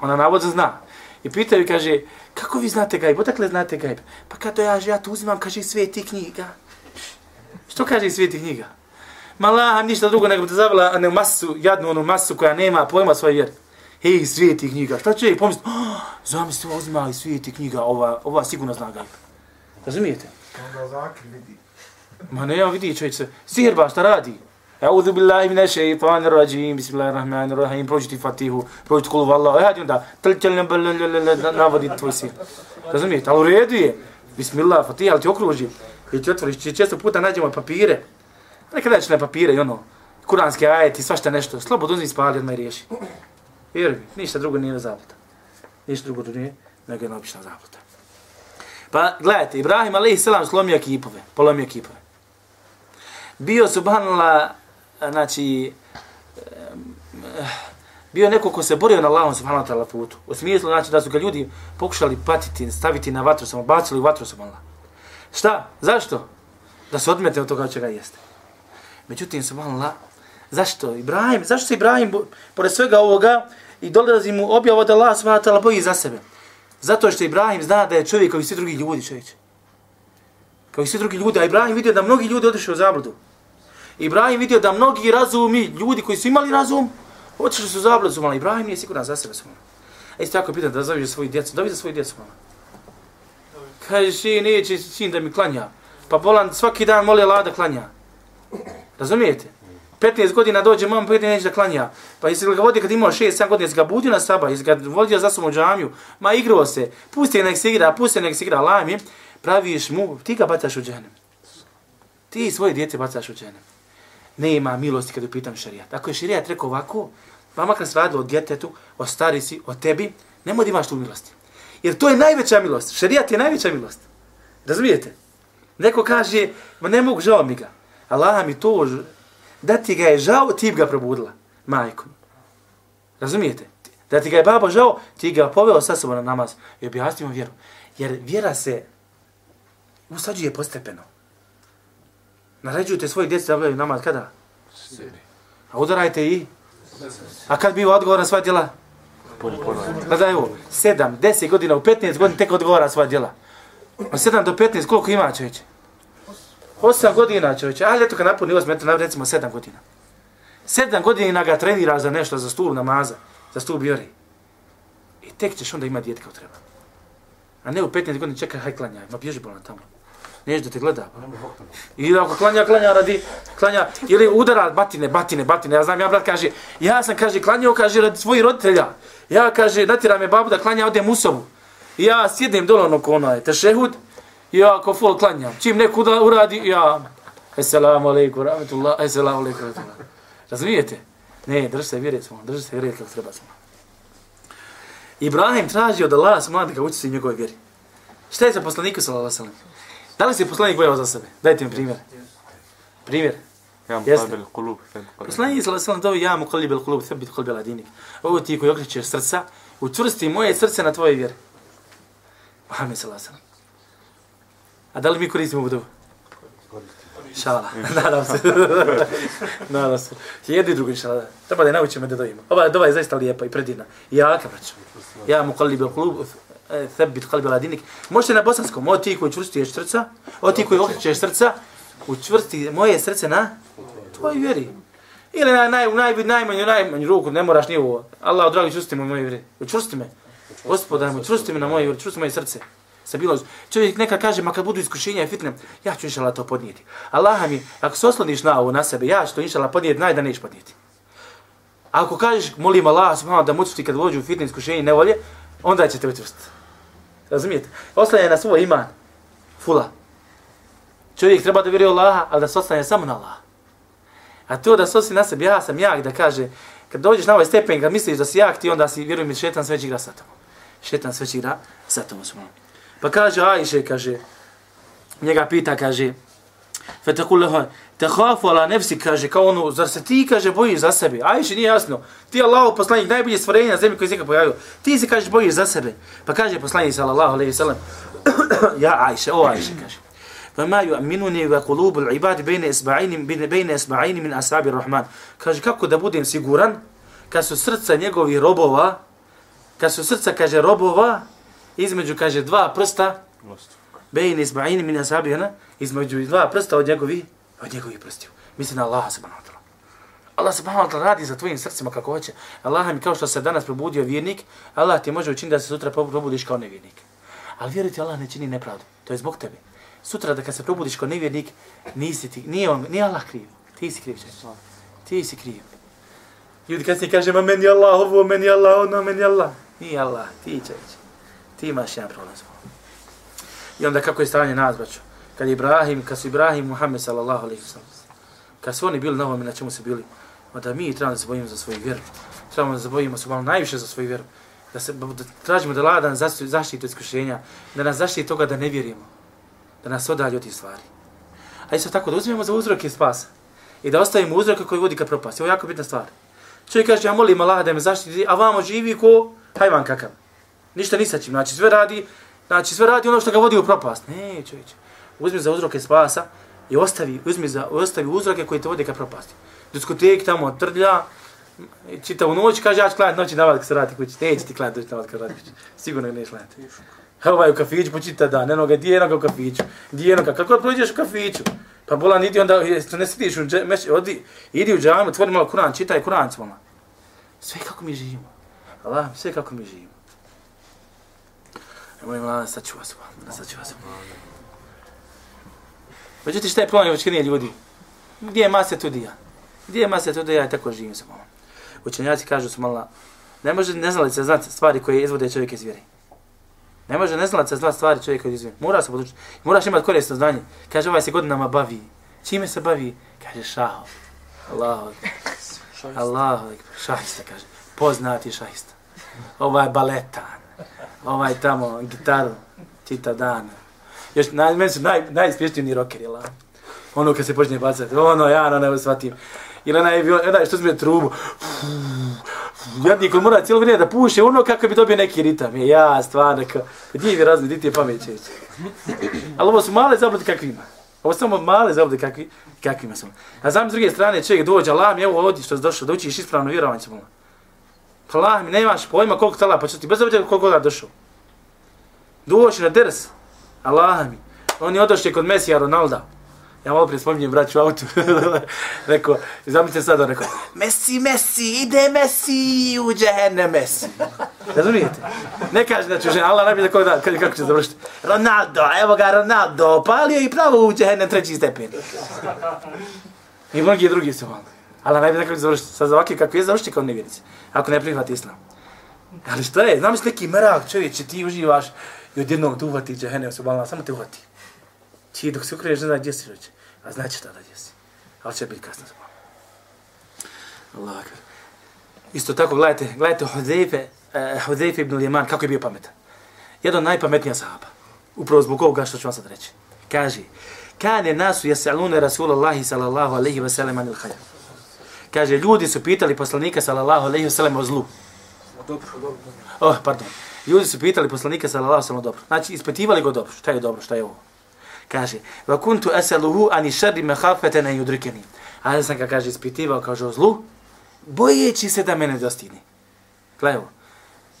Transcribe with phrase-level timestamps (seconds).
[0.00, 0.80] Ona navodno zna.
[1.22, 2.00] I pitaju, kaže,
[2.34, 3.18] kako vi znate gajb?
[3.18, 3.98] Odakle znate gajb?
[4.28, 6.46] Pa kada ja, ja tu uzimam, kaže, sveti knjiga.
[7.68, 8.66] Što kaže sveti knjiga?
[9.38, 13.34] Ma ništa drugo nego te zavila onu masu, jadnu onu masu koja nema pojma svoje
[13.34, 13.52] vjere.
[14.02, 14.98] Hej, svijeti knjiga.
[14.98, 15.62] Šta će pomisli?
[15.66, 19.06] Oh, zamisli, uzma i svijeti knjiga, ova, ova sigurno zna gajb.
[19.86, 20.26] Razumijete?
[20.66, 21.56] Onda zakir vidi.
[22.30, 23.26] Ma ne, ja vidi čovječe.
[23.46, 24.34] Sihirba, šta radi?
[24.80, 26.76] Euzu billahi minash shaitanir rajim.
[26.76, 27.86] Bismillahirrahmanirrahim.
[27.86, 29.58] Prođi ti Fatihu, prođi ti kulu vallahu.
[29.58, 30.06] E, hadi onda.
[30.22, 30.66] Tlčelne
[31.52, 32.30] navodi tvoj sin.
[32.92, 33.30] Razumijete?
[33.30, 33.96] Ali u redu je.
[34.36, 35.66] Bismillah, Fatiha, ali ti okruži.
[36.12, 38.02] I ti otvoriš, često puta nađemo papire.
[38.72, 39.78] Nekada ćeš na papire i ono,
[40.26, 41.60] kuranske ajeti, svašta nešto.
[41.60, 42.84] Slobodno uzmi spali, odmah i riješi.
[43.74, 45.14] Vjeruj mi, ništa drugo nije zabluda.
[45.86, 46.54] Ništa drugo nije,
[46.86, 47.78] nego je obična zabluda.
[48.90, 50.48] Pa gledajte, Ibrahim a.s.
[50.50, 51.98] slomio kipove, polomio kipove.
[53.38, 54.50] Bio subhanallah,
[55.10, 55.72] znači,
[58.12, 60.16] bio neko ko se borio na Allahom subhanahu ta'ala putu.
[60.26, 64.02] U smislu, znači, da su ga ljudi pokušali patiti, staviti na vatru samo, bacili u
[64.02, 64.60] vatru subhanallah.
[65.34, 65.68] Šta?
[65.80, 66.28] Zašto?
[66.92, 68.18] Da se odmete od toga čega jeste.
[69.08, 69.92] Međutim, subhanallah,
[70.50, 72.12] zašto Ibrahim, zašto se Ibrahim,
[72.54, 73.46] pored svega ovoga,
[73.80, 76.18] i dolazi mu objava da Allah subhanahu ta'ala boji za sebe?
[76.80, 79.24] Zato što Ibrahim zna da je čovjek kao i svi drugi ljudi, čovjek.
[80.70, 83.14] Kao i svi drugi ljudi, a Ibrahim vidio da mnogi ljudi otišli u zabludu.
[83.98, 86.90] Ibrahim vidio da mnogi razumi, ljudi koji su imali razum,
[87.38, 88.36] otišli su u su subhanallah.
[88.36, 89.64] Ibrahim nije siguran za sebe, subhanallah.
[90.18, 92.38] E isto tako pitan da zaviđe za svoju djecu, da za svoju djecu, subhanallah.
[93.88, 95.68] Kaže, ši, neće sin da mi klanja.
[96.08, 97.88] Pa bolan svaki dan moli Allah da klanja.
[98.98, 99.48] Razumijete?
[100.00, 101.90] 15 godina dođe, mama, pa 15 neće da klanja.
[102.20, 104.78] Pa jesi ga vodio kad imao 6-7 godina, jesi ga budio na saba, jesi ga
[104.82, 108.60] vodio za svom džamiju, ma igrao se, pusti nek se igra, pusti nek se igra,
[108.60, 108.98] lami,
[109.42, 111.10] praviš mu, ti ga bacaš u dženem.
[112.30, 113.67] Ti svoje djece bacaš u dženem
[114.38, 115.94] nema milosti kad pitam šarijat.
[115.94, 117.10] Ako je šarijat rekao ovako,
[117.54, 120.12] pa makar se radilo o djetetu, o starici, o tebi,
[120.44, 121.32] nemoj da imaš tu milosti.
[121.82, 122.92] Jer to je najveća milost.
[122.92, 124.00] Šarijat je najveća milost.
[124.66, 125.14] Razumijete?
[125.78, 126.48] Neko kaže,
[126.80, 127.68] ma ne mogu, žao mi ga.
[128.08, 128.86] Allah mi to,
[129.62, 131.32] da ti ga je žao, ti ga probudila,
[131.66, 132.04] majko.
[133.20, 133.66] Razumijete?
[134.10, 137.32] Da ti ga je babo žao, ti ga poveo sa sobom na namaz i objasnimo
[137.32, 137.50] vjeru.
[137.98, 138.84] Jer vjera se
[140.10, 141.02] usađuje postepeno.
[142.62, 144.30] Naređujete svoje djece da obavljaju namaz kada?
[145.72, 146.46] A udarajte i?
[147.48, 148.68] A kad biva odgovor na svoje djela?
[150.08, 153.32] Gledaj evo, sedam, deset godina, u 15 godina tek odgovara svoje djela.
[154.12, 155.60] Od sedam do 15, koliko ima čovječe?
[156.82, 159.78] Osam godina čovječe, ali eto kad napuni osam, eto recimo sedam godina.
[160.66, 163.14] Sedam godina ga trenira za nešto, za stup namaza,
[163.54, 164.08] za stup vjeri.
[165.22, 166.54] I tek ćeš onda imati djete kao treba.
[167.64, 169.78] A ne u 15 godina čekaj, haj klanjaj, ma bježi bolan tamo.
[170.48, 171.08] Neće da te gleda.
[171.14, 171.20] Pa.
[171.96, 173.20] I ako klanja, klanja radi,
[173.58, 175.76] klanja, ili udara batine, batine, batine.
[175.76, 178.86] Ja znam, ja brat kaže, ja sam, kaže, klanjao, kaže, radi svojih roditelja.
[179.28, 181.44] Ja, kaže, natira me babu da klanja, odem u sobu.
[181.98, 183.92] I ja sjednem dole ono ko ono je, tešehud,
[184.52, 185.56] ja ko fol klanjam.
[185.60, 187.00] Čim neko da uradi, ja,
[187.56, 190.08] eselamu alaikum, rahmetullah, eselamu alaikum, rahmetullah.
[190.50, 191.00] Razumijete?
[191.46, 193.48] Ne, drži se vjere smo, drži se vjere kako treba smo.
[195.20, 197.52] Ibrahim tražio da Allah smo da ga uči se njegove vjeri.
[198.30, 199.68] Šta je za poslaniku sallallahu alaihi
[200.18, 201.24] Da li se poslanik bojao za sebe?
[201.42, 201.96] Dajte mi primjer.
[203.04, 203.34] Primjer.
[203.88, 204.00] Ja.
[204.00, 207.86] Poslanik sallallahu alaihi wa sallam ja muqallib al-qulub, thabbit qalbi ala dinik.
[208.22, 209.44] Ovo ti koji okrećeš srca,
[209.80, 211.34] učvrsti moje srce na tvoje vjere.
[212.68, 213.48] Muhammed sallallahu alejhi ve sellem.
[214.92, 215.84] A da li mi koristimo ovu dovu?
[217.42, 217.70] Šala,
[218.02, 218.40] nadam se.
[219.78, 220.14] nadam se.
[220.46, 221.24] Jedni drugi šala.
[221.46, 222.42] Treba da je naučimo da dojimo.
[222.48, 223.84] Ova dova je zaista lijepa i predivna.
[224.10, 224.74] Jaka, braćo.
[225.26, 225.84] Ja mu kalibi
[226.68, 227.80] u klubu, thebit kalbi ladinik.
[228.10, 230.04] Možete na bosanskom, o ti koji čvrstiješ srca,
[230.40, 231.52] o ti koji okrećeš srca,
[232.06, 233.50] učvrsti moje srce na
[234.16, 234.68] tvoj vjeri.
[235.32, 238.04] Ili na naj, naj, najmanju, najmanju ruku, ne moraš ni ovo.
[238.20, 239.44] Allah, dragi, čvrsti me moje vjeri.
[239.60, 240.10] Učvrsti me.
[240.64, 242.60] Gospodar moj, čvrsti me na moje vjeri, čvrsti moje srce
[243.08, 243.38] sa bilo
[243.70, 245.52] čovjek neka kaže ma kad budu iskušenja i fitne
[245.84, 249.26] ja ću inshallah to podnijeti Allah mi ako se osloniš na ovo na sebe ja
[249.26, 250.74] ću to inshallah podnijeti naj da nećeš podnijeti
[251.90, 255.14] ako kažeš molim Allah subhanahu da mučiti kad dođu fitne iskušenja i nevolje
[255.62, 256.57] onda će te učvrstiti
[257.30, 257.68] razumijete?
[257.94, 258.86] Oslanja na svoj iman.
[259.60, 259.90] Fula.
[261.16, 263.48] Čovjek treba da vjeruje Allaha ali da se oslanja samo na Allah
[264.48, 266.48] a to da se na sebi, ja sam jak da kaže
[266.92, 269.34] kad dođeš na ovaj stepen kad misliš da si jak ti onda si vjeruj mi
[269.34, 270.34] šetan sve igra sa tobom.
[270.82, 272.24] Šetan sve će igra sa tobom
[273.00, 274.18] Pa kaže Ajše, kaže,
[275.20, 276.12] njega pita, kaže,
[277.04, 277.64] Fetakul lehoj,
[277.96, 281.20] te hafu ala nefsi, kaže, kao ono, zar se ti, kaže, bojiš za sebe?
[281.22, 282.00] Ajši, nije jasno.
[282.30, 284.54] Ti, Allah, poslanik, najbolje stvorenje na zemlji koji se pojavio.
[284.82, 285.94] Ti se, kaže, bojiš za sebe.
[286.24, 287.76] Pa kaže, poslanik, sallallahu alaihi sallam,
[288.84, 289.96] ja, Ajše, o, Ajše, kaže.
[290.56, 295.04] Pa ma ju aminuni ve kulubu l'ibadi bejne esba'ini, bejne esba'ini min asabi rahman.
[295.38, 296.76] Kaže, kako da budem siguran,
[297.28, 298.98] kad su srca njegovih robova,
[299.78, 301.20] kad su srca, kaže, robova,
[301.76, 303.22] između, kaže, dva prsta,
[304.12, 307.24] bejni izba'ini min asabijana, između dva prsta od njegovi,
[307.62, 308.30] od njegovih prstiju.
[308.56, 309.58] Misli na Allaha subhanahu wa ta'ala.
[310.36, 312.32] Allah subhanahu wa ta'ala radi za tvojim srcima kako hoće.
[312.62, 314.42] Allah mi kao što se danas probudio vjernik,
[314.74, 316.94] Allah ti može učiniti da se sutra probudiš kao nevjernik.
[317.58, 318.84] Ali vjerujte, Allah ne čini nepravdu.
[319.04, 319.56] To je zbog tebe.
[320.02, 321.46] Sutra da kad se probudiš kao nevjernik,
[321.94, 323.46] nisi ti, nije, on, nije Allah kriv.
[323.78, 324.18] Ti si kriv.
[325.08, 325.62] Ti si kriv.
[326.68, 329.50] Ljudi kasnije kaže, ma meni Allah ovo, meni Allah ono, meni Allah.
[329.80, 330.98] Nije Allah, ti češ
[331.60, 332.34] ti imaš jedan problem
[333.78, 335.00] I onda kako je stanje nas, braćo?
[335.38, 337.88] Kad je Ibrahim, kad su Ibrahim Muhammed sallallahu alaihi wa sallam,
[338.60, 340.04] kad su oni bili na ovome na čemu su bili,
[340.54, 342.00] onda mi trebamo da se bojimo za svoju vjeru.
[342.54, 344.24] Trebamo da se bojimo se malo najviše za svoju vjeru.
[344.72, 347.38] Da se da tražimo da ladan zaštiti od iskušenja,
[347.74, 349.06] da nas zaštiti toga da ne vjerimo.
[349.84, 350.82] Da nas odalje od tih stvari.
[351.70, 353.26] A isto tako da uzmemo za uzroke spasa
[353.82, 355.42] i da ostavimo uzroke koji vodi ka propasti.
[355.42, 356.04] Ovo je jako bitna stvar.
[356.70, 360.10] Čovjek kaže, ja molim Allah da me zaštiti, a vamo živi ko hajvan kakav.
[360.74, 361.32] Ništa ni sa čim.
[361.32, 362.06] Znači sve radi,
[362.48, 364.08] znači sve radi ono što ga vodi u propast.
[364.08, 364.74] Ne, čovječe.
[365.18, 366.24] Uzmi za uzroke spasa
[366.70, 369.34] i ostavi, uzmi za, ostavi uzroke koji te vode ka propasti.
[369.72, 371.02] Diskotek tamo trlja,
[372.04, 374.16] čita u noć, kaže, ja ću klanjati noći navad kad se radi kući.
[374.20, 375.50] Neće ti klanjati noći navad kad se radi kući.
[375.76, 376.56] Sigurno ne klanjati.
[377.24, 379.62] Ovaj u kafiću počita dan, eno ga, di je u kafiću?
[379.92, 381.42] Di je ga, kako prođeš u kafiću?
[381.86, 382.62] Pa bola niti onda,
[382.98, 386.56] ne sediš u džem, odi, idi u džamu, otvori malo Kur'an, čitaj Kur'an svoma.
[387.40, 388.32] Sve kako mi živimo.
[388.84, 389.97] Allah, sve kako mi živimo.
[392.06, 392.94] Molim Allah, sačuva se,
[393.30, 393.74] sačuva se.
[396.24, 397.52] Međutim, šta je problem učinije ljudi?
[398.20, 399.12] Gdje je masa tu dija?
[399.68, 401.20] Gdje je masa tu dija i tako živim se malo.
[401.84, 402.88] Učenjaci kažu su malo,
[403.42, 405.82] ne može neznalice znati stvari koje izvode čovjek iz vjeri.
[406.88, 408.56] Ne može neznalice znati stvari čovjeka iz vjeri.
[408.60, 409.16] Mora se podučiti.
[409.44, 410.38] Moraš imati korisno znanje.
[410.72, 411.80] Kaže, ovaj se godinama bavi.
[412.24, 412.96] Čime se bavi?
[413.22, 413.84] Kaže, šaho.
[414.52, 414.80] Allah.
[415.96, 416.40] Allah.
[416.84, 417.44] Šahista, kaže.
[417.74, 418.74] Poznati šahista.
[419.38, 420.47] Ovaj baletan
[421.04, 422.30] ovaj tamo gitaru,
[422.88, 423.50] čita dan.
[424.14, 426.16] Još naj, meni su naj, najispješniji rockeri, jel?
[426.94, 429.14] Ono kad se počne bacati, ono ja ono ne shvatim.
[429.64, 431.12] Ili onaj, onaj što smije trubu.
[432.86, 435.56] Jadnik, on mora cijelo vrijeme da puše ono kako bi dobio neki ritam.
[435.56, 438.30] Ja, stvarno, kao, gdje je razli, gdje ti je pamet čeće.
[439.36, 440.62] Ali ovo su male zablude kakvi ima.
[441.02, 442.30] Ovo su samo male zablude kakvi,
[442.62, 442.94] kakvi ima.
[443.42, 445.92] A znam s druge strane, čovjek dođe, Allah mi, evo ovdje što si došao, da
[445.92, 447.00] učiš ispravno vjerovanje samo.
[448.12, 450.88] Allah mi nemaš pojma koliko tala, pa ću bez obzira koliko da došao.
[452.26, 453.06] Doći na ders.
[453.62, 454.18] Allah mi.
[454.60, 456.06] On je odošao kod Mesija Ronalda.
[456.64, 457.84] Ja malo prije spominjem braću auto.
[457.96, 458.46] autu.
[458.86, 459.16] rekao,
[459.46, 463.86] zamislite sad, on rekao, Messi, Messi, ide Messi, u džehenne Messi.
[464.56, 465.00] Razumijete?
[465.52, 467.76] Ne kaže da ću žena, Allah najbolje kako, da, kako će završiti.
[468.02, 471.70] Ronaldo, evo ga Ronaldo, palio i pravo u džehenne treći stepen.
[473.52, 474.57] I mnogi drugi su malo.
[474.88, 475.72] Allah najbolje kako će završiti.
[475.72, 477.20] Sad za ovakve kako je završiti kao nevjerici
[477.52, 478.36] ako ne prihvati islam.
[479.30, 481.66] Ali što je, znam neki mrak čovječe, ti uživaš
[482.16, 484.18] i od jednog duvati džahenem se balna, samo te uvati.
[485.12, 486.50] Ti dok se ukriješ, ne znaš gdje si roće.
[486.84, 487.70] A znači tada gdje si.
[488.22, 488.92] Ali će biti kasno se
[490.78, 491.04] Allah.
[492.12, 495.92] Isto tako, gledajte, gledajte Hudejfe, uh, Hudejfe ibn Liman, kako je bio pametan.
[496.62, 497.66] Jedan najpametnija sahaba.
[498.16, 499.50] Upravo zbog ovoga što ću vam sad reći.
[499.92, 500.20] Kaže,
[500.78, 504.37] kane nasu jesalune Rasulallahi sallallahu alaihi wa sallam anil hajam
[505.10, 507.84] kaže ljudi su pitali poslanika sallallahu alejhi ve sellem o zlu.
[508.68, 508.86] Dobro.
[509.60, 510.06] Oh, pardon.
[510.46, 512.20] Ljudi su pitali poslanika sallallahu alejhi ve sellem dobro.
[512.26, 513.32] Znači ispitivali ga dobro.
[513.32, 514.16] Šta je dobro, šta je ovo?
[514.88, 518.22] Kaže: "Wa kuntu as'aluhu an sharri makhafatan an yudrikani."
[518.62, 520.42] A ja sam ga kaže ispitivao kaže o zlu,
[521.06, 522.58] bojeći se da mene dostigne.
[523.40, 523.68] Gledaj ovo.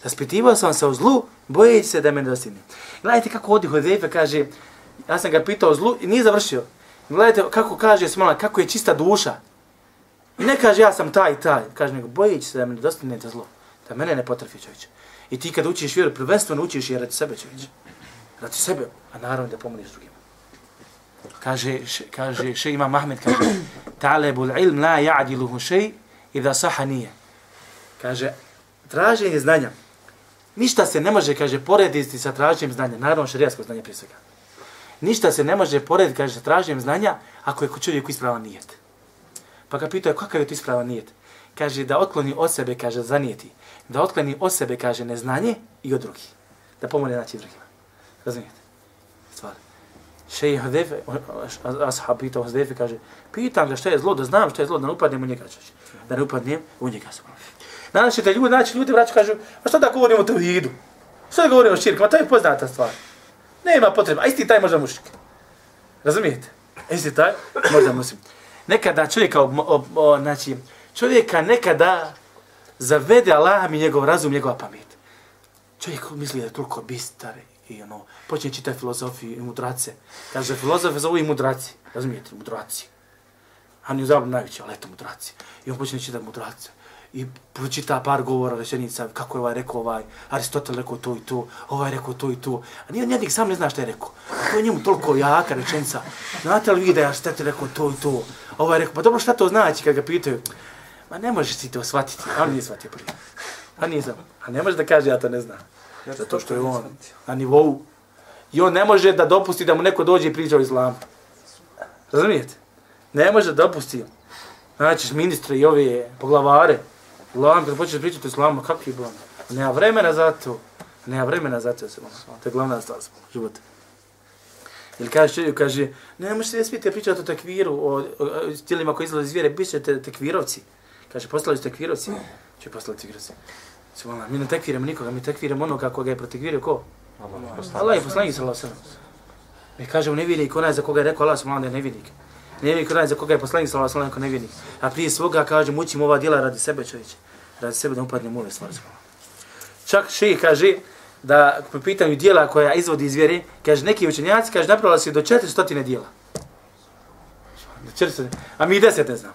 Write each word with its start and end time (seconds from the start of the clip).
Raspitivao 0.04 0.56
sam 0.56 0.74
se 0.74 0.86
o 0.86 0.94
zlu, 0.94 1.24
bojeći 1.48 1.88
se 1.88 2.00
da 2.00 2.10
mene 2.10 2.30
dostigne. 2.30 2.58
Gledajte 3.02 3.30
kako 3.30 3.52
odi 3.52 3.66
Hodefe, 3.66 4.10
kaže, 4.10 4.46
ja 5.08 5.18
sam 5.18 5.30
ga 5.30 5.44
pitao 5.44 5.70
o 5.70 5.74
zlu 5.74 5.96
i 6.00 6.06
nije 6.06 6.22
završio. 6.22 6.62
Gledajte 7.08 7.42
kako 7.50 7.76
kaže 7.76 8.08
Smola, 8.08 8.38
kako 8.38 8.60
je 8.60 8.68
čista 8.68 8.94
duša. 8.94 9.34
I 10.38 10.44
ne 10.44 10.56
kaže 10.56 10.82
ja 10.82 10.92
sam 10.92 11.12
taj 11.12 11.32
i 11.32 11.40
taj, 11.40 11.62
kaže 11.74 11.94
nego 11.94 12.08
bojić 12.08 12.44
se 12.44 12.58
da 12.58 12.66
mene 12.66 12.80
dostane 12.80 13.18
zlo. 13.18 13.46
Da 13.88 13.94
mene 13.94 14.16
ne 14.16 14.24
potrafi 14.24 14.58
čovječ. 14.60 14.86
I 15.30 15.40
ti 15.40 15.52
kad 15.52 15.66
učiš 15.66 15.96
vjeru, 15.96 16.14
prvenstveno 16.14 16.62
učiš 16.62 16.90
je 16.90 16.98
radi 16.98 17.12
sebe 17.12 17.36
čovječ. 17.36 17.60
Radi 18.40 18.54
sebe, 18.54 18.88
a 19.12 19.18
naravno 19.18 19.50
da 19.50 19.58
pomoliš 19.58 19.88
drugima. 19.90 20.12
Kaže, 21.40 21.86
še, 21.86 22.04
kaže, 22.10 22.54
še 22.54 22.72
ima 22.72 22.88
Mahmed, 22.88 23.18
kaže, 23.24 23.50
talebul 23.98 24.50
ilm 24.58 24.80
la 24.80 24.98
ja'diluhu 25.02 25.58
šej 25.58 25.92
i 26.32 26.40
da 26.40 26.54
saha 26.54 26.84
nije. 26.84 27.10
Kaže, 28.02 28.32
traženje 28.88 29.40
znanja. 29.40 29.70
Ništa 30.56 30.86
se 30.86 31.00
ne 31.00 31.10
može, 31.10 31.34
kaže, 31.34 31.60
porediti 31.60 32.18
sa 32.18 32.32
traženjem 32.32 32.72
znanja. 32.72 32.98
Naravno, 32.98 33.26
šarijasko 33.26 33.62
znanje 33.62 33.82
prije 33.82 33.94
svega. 33.94 34.14
Ništa 35.00 35.32
se 35.32 35.44
ne 35.44 35.56
može 35.56 35.80
porediti, 35.80 36.16
kaže, 36.16 36.34
sa 36.34 36.40
traženjem 36.40 36.80
znanja 36.80 37.16
ako 37.44 37.64
je 37.64 37.70
čovjek 37.80 38.08
ispravan 38.08 38.42
nijet. 38.42 38.77
Pa 39.68 39.78
ga 39.78 39.88
pitao, 39.88 40.12
kakav 40.12 40.40
je 40.40 40.46
to 40.46 40.54
ispravan 40.54 40.86
nijet? 40.86 41.12
Kaže, 41.54 41.84
da 41.84 41.98
otkloni 41.98 42.34
od 42.36 42.52
sebe, 42.52 42.74
kaže, 42.74 43.02
zanijeti. 43.02 43.50
Da 43.88 44.02
otkloni 44.02 44.36
od 44.40 44.52
sebe, 44.52 44.76
kaže, 44.76 45.04
neznanje 45.04 45.54
i 45.82 45.94
od 45.94 46.00
drugih. 46.00 46.28
Da 46.80 46.88
pomogne 46.88 47.16
naći 47.16 47.38
drugima. 47.38 47.64
Razumijete? 48.24 48.54
Stvar. 49.34 49.52
Šej 50.30 50.56
Hadefe, 50.56 51.00
ashab 51.86 52.18
pitao 52.18 52.42
Hadefe, 52.42 52.74
kaže, 52.74 52.98
pitam 53.32 53.68
ga 53.68 53.76
šta 53.76 53.90
je 53.90 53.98
zlo, 53.98 54.14
da 54.14 54.24
znam 54.24 54.50
šta 54.50 54.62
je 54.62 54.66
zlo, 54.66 54.78
da 54.78 54.86
ne 54.86 54.92
upadnem 54.92 55.22
u 55.22 55.26
njega. 55.26 55.44
Čači. 55.44 55.72
Da 56.08 56.16
ne 56.16 56.22
upadnem 56.22 56.60
u 56.80 56.88
njega. 56.88 57.06
Danas 57.92 58.14
ćete 58.14 58.32
ljudi, 58.32 58.48
znači 58.48 58.78
ljudi 58.78 58.92
vraću 58.92 59.14
kažu, 59.14 59.32
a 59.64 59.68
što 59.68 59.78
da 59.78 59.90
govorimo 59.94 60.20
o 60.20 60.24
tevhidu? 60.24 60.68
Što 61.32 61.42
da 61.42 61.48
govorimo 61.48 61.74
o 61.74 61.76
širku? 61.76 62.02
Ma 62.02 62.08
to 62.08 62.16
je 62.16 62.28
poznata 62.28 62.68
stvar. 62.68 62.90
Nema 63.64 63.90
potreba, 63.90 64.22
a 64.22 64.26
isti 64.26 64.46
taj 64.46 64.60
možda 64.60 64.78
mušik. 64.78 65.02
Razumijete? 66.04 66.48
Isti 66.90 67.14
taj 67.14 67.32
možda 67.72 67.92
muslim. 67.92 68.20
Nekada 68.68 69.06
čovjeka, 69.06 69.40
o, 69.40 69.52
o, 69.58 69.84
o, 69.94 70.18
znači, 70.20 70.56
čovjeka 70.94 71.42
nekada 71.42 72.14
zavede 72.78 73.32
Allah 73.32 73.70
mi 73.70 73.78
njegov 73.78 74.04
razum, 74.04 74.32
njegova 74.32 74.56
pamet. 74.56 74.86
Čovjek 75.80 76.10
misli 76.10 76.40
da 76.40 76.46
je 76.46 76.52
toliko 76.52 76.82
bistar 76.82 77.34
i 77.68 77.82
ono, 77.82 78.04
počne 78.26 78.52
čitati 78.52 78.78
filozofiju 78.78 79.32
i 79.32 79.40
mudrace. 79.40 79.92
Kaže, 80.32 80.56
filozofe 80.56 80.98
zovu 80.98 81.18
i 81.18 81.22
mudraci. 81.22 81.72
Razumijete, 81.94 82.34
mudraci. 82.34 82.86
A 83.86 83.92
oni 83.92 84.02
uzavljaju 84.02 84.30
najveće, 84.30 84.62
ali 84.62 84.74
eto 84.74 84.88
mudraci. 84.88 85.34
I 85.66 85.70
on 85.70 85.78
počne 85.78 86.00
čitati 86.00 86.24
mudrace 86.24 86.70
i 87.12 87.26
pročita 87.52 88.00
par 88.00 88.22
govora, 88.22 88.56
rečenica, 88.56 89.08
kako 89.12 89.38
je 89.38 89.40
ovaj 89.40 89.54
rekao 89.54 89.80
ovaj, 89.80 90.02
Aristotel 90.30 90.76
rekao 90.76 90.96
to 90.96 91.16
i 91.16 91.20
to, 91.20 91.46
ovaj 91.68 91.90
rekao 91.90 92.14
to 92.14 92.30
i 92.30 92.36
to. 92.36 92.62
A 92.88 92.92
nije 92.92 93.06
nijedik 93.06 93.32
sam 93.32 93.48
ne 93.48 93.54
zna 93.54 93.70
šta 93.70 93.80
je 93.80 93.86
rekao. 93.86 94.10
A 94.30 94.50
to 94.50 94.56
je 94.56 94.62
njemu 94.62 94.82
toliko 94.82 95.16
jaka 95.16 95.54
rečenica. 95.54 96.02
Znate 96.42 96.72
li 96.72 96.84
vi 96.84 96.94
da 96.94 97.00
je 97.00 97.06
Aristotel 97.06 97.46
rekao 97.46 97.68
to 97.74 97.90
i 97.90 98.02
to? 98.02 98.22
Ovaj 98.58 98.78
rekao, 98.78 98.94
pa 98.94 99.02
dobro 99.02 99.20
šta 99.20 99.32
to 99.32 99.48
znači 99.48 99.84
kad 99.84 99.94
ga 99.94 100.02
pitaju? 100.02 100.40
Ma 101.10 101.18
ne 101.18 101.32
možeš 101.32 101.56
ti 101.56 101.70
to 101.70 101.84
shvatiti. 101.84 102.22
A 102.38 102.42
on 102.42 102.50
nije 102.50 102.62
shvatio 102.62 102.90
prije. 102.90 103.06
A 103.80 103.86
nije 103.86 104.02
znam. 104.02 104.16
A 104.46 104.50
ne 104.50 104.62
može 104.62 104.76
da 104.76 104.86
kaže 104.86 105.10
ja 105.10 105.18
to 105.18 105.28
ne 105.28 105.40
znam. 105.40 105.58
Zato 106.06 106.40
što 106.40 106.54
je 106.54 106.60
on 106.60 106.82
na 107.26 107.34
nivou. 107.34 107.82
I 108.52 108.60
on 108.60 108.72
ne 108.72 108.84
može 108.84 109.12
da 109.12 109.26
dopusti 109.26 109.64
da 109.64 109.74
mu 109.74 109.82
neko 109.82 110.04
dođe 110.04 110.28
i 110.28 110.32
priča 110.32 110.56
o 110.56 110.60
islamu. 110.60 110.96
Razumijete? 112.12 112.54
Ne 113.12 113.32
može 113.32 113.52
da 113.52 113.62
dopusti. 113.62 114.04
Znači, 114.76 115.14
ministre 115.14 115.58
i 115.58 115.64
ove 115.64 116.08
poglavare, 116.20 116.78
Glavno, 117.34 117.66
kad 117.66 117.76
počneš 117.76 118.00
pričati 118.00 118.26
o 118.26 118.28
islamu, 118.28 118.62
kakvi 118.62 118.92
blam? 118.92 119.12
Nema 119.50 119.70
vremena 119.70 120.12
za 120.12 120.32
to. 120.32 120.60
Nema 121.06 121.24
vremena 121.24 121.60
za 121.60 121.72
to. 121.72 121.86
To 122.42 122.48
je 122.48 122.52
glavna 122.52 122.80
stvar 122.80 122.98
života. 123.32 123.60
Ili 124.98 125.08
kaže 125.08 125.34
čovjek, 125.34 125.54
kaže, 125.54 125.88
ne 126.18 126.34
možete 126.34 126.56
se 126.56 126.64
smijete 126.64 126.90
pričati 126.90 127.20
o 127.20 127.24
tekviru, 127.24 127.72
o, 127.72 128.02
o, 128.18 128.24
o 128.24 128.56
stilima 128.56 128.94
koji 128.94 129.04
izlazi 129.04 129.26
iz 129.26 129.32
vjere, 129.32 129.50
bit 129.50 129.68
ćete 129.68 130.02
tekvirovci. 130.02 130.60
Kaže, 131.12 131.28
poslali 131.28 131.56
su 131.56 131.62
tekvirovci. 131.62 132.10
Če 132.60 132.70
poslali 132.70 132.98
tekvirovci. 132.98 133.32
Svala, 133.94 134.28
mi 134.28 134.38
ne 134.38 134.46
tekviramo 134.46 134.86
nikoga, 134.86 135.10
mi 135.10 135.22
tekviramo 135.22 135.64
ono 135.64 135.78
kako 135.78 136.02
ga 136.02 136.10
je 136.10 136.16
protekvirio 136.16 136.60
ko? 136.60 136.82
Allah 137.74 137.96
je 137.96 138.02
poslanik 138.02 138.34
sallallahu 138.34 138.38
alejhi 138.38 138.48
ve 138.48 138.54
sellem. 138.54 138.76
Mi 139.78 139.86
kažemo 139.86 140.16
nevjernik 140.16 140.56
onaj 140.56 140.72
za 140.72 140.82
koga 140.82 141.00
je 141.00 141.04
rekao 141.04 141.26
Allah 141.26 141.38
subhanahu 141.38 141.64
wa 141.64 141.68
ta'ala 141.68 141.72
nevjernik. 141.72 142.04
Nevjernik 142.62 142.90
onaj 142.90 143.06
za 143.06 143.14
koga 143.14 143.34
je 143.34 143.40
poslanik 143.40 143.68
sallallahu 143.68 143.98
alejhi 143.98 144.10
ve 144.10 144.10
sellem 144.10 144.22
nevjernik. 144.22 144.50
A 144.80 144.90
prije 144.90 145.10
svoga 145.10 145.44
kaže 145.44 145.72
mučimo 145.72 146.04
ova 146.04 146.18
djela 146.18 146.40
radi 146.40 146.58
sebe 146.58 146.84
čovječe. 146.84 147.16
Radi 147.60 147.74
sebe 147.74 147.94
da 147.94 148.02
upadne 148.02 148.30
u 148.30 148.40
ove 148.40 148.50
stvari. 148.50 148.74
Čak 149.86 150.10
šejh 150.10 150.40
kaže 150.40 150.74
da 151.22 151.60
po 151.72 151.80
pitanju 151.80 152.16
djela 152.16 152.46
koja 152.46 152.74
izvodi 152.74 153.04
iz 153.04 153.14
vjere, 153.14 153.40
kaže 153.64 153.84
neki 153.84 154.08
učenjaci 154.08 154.52
kaže 154.52 154.68
napravila 154.68 154.98
se 154.98 155.10
do 155.10 155.20
400 155.20 155.82
djela. 155.82 156.06
Do 157.84 158.06
400. 158.06 158.26
A 158.58 158.66
mi 158.66 158.80
10 158.80 159.08
ne 159.08 159.16
znam. 159.16 159.32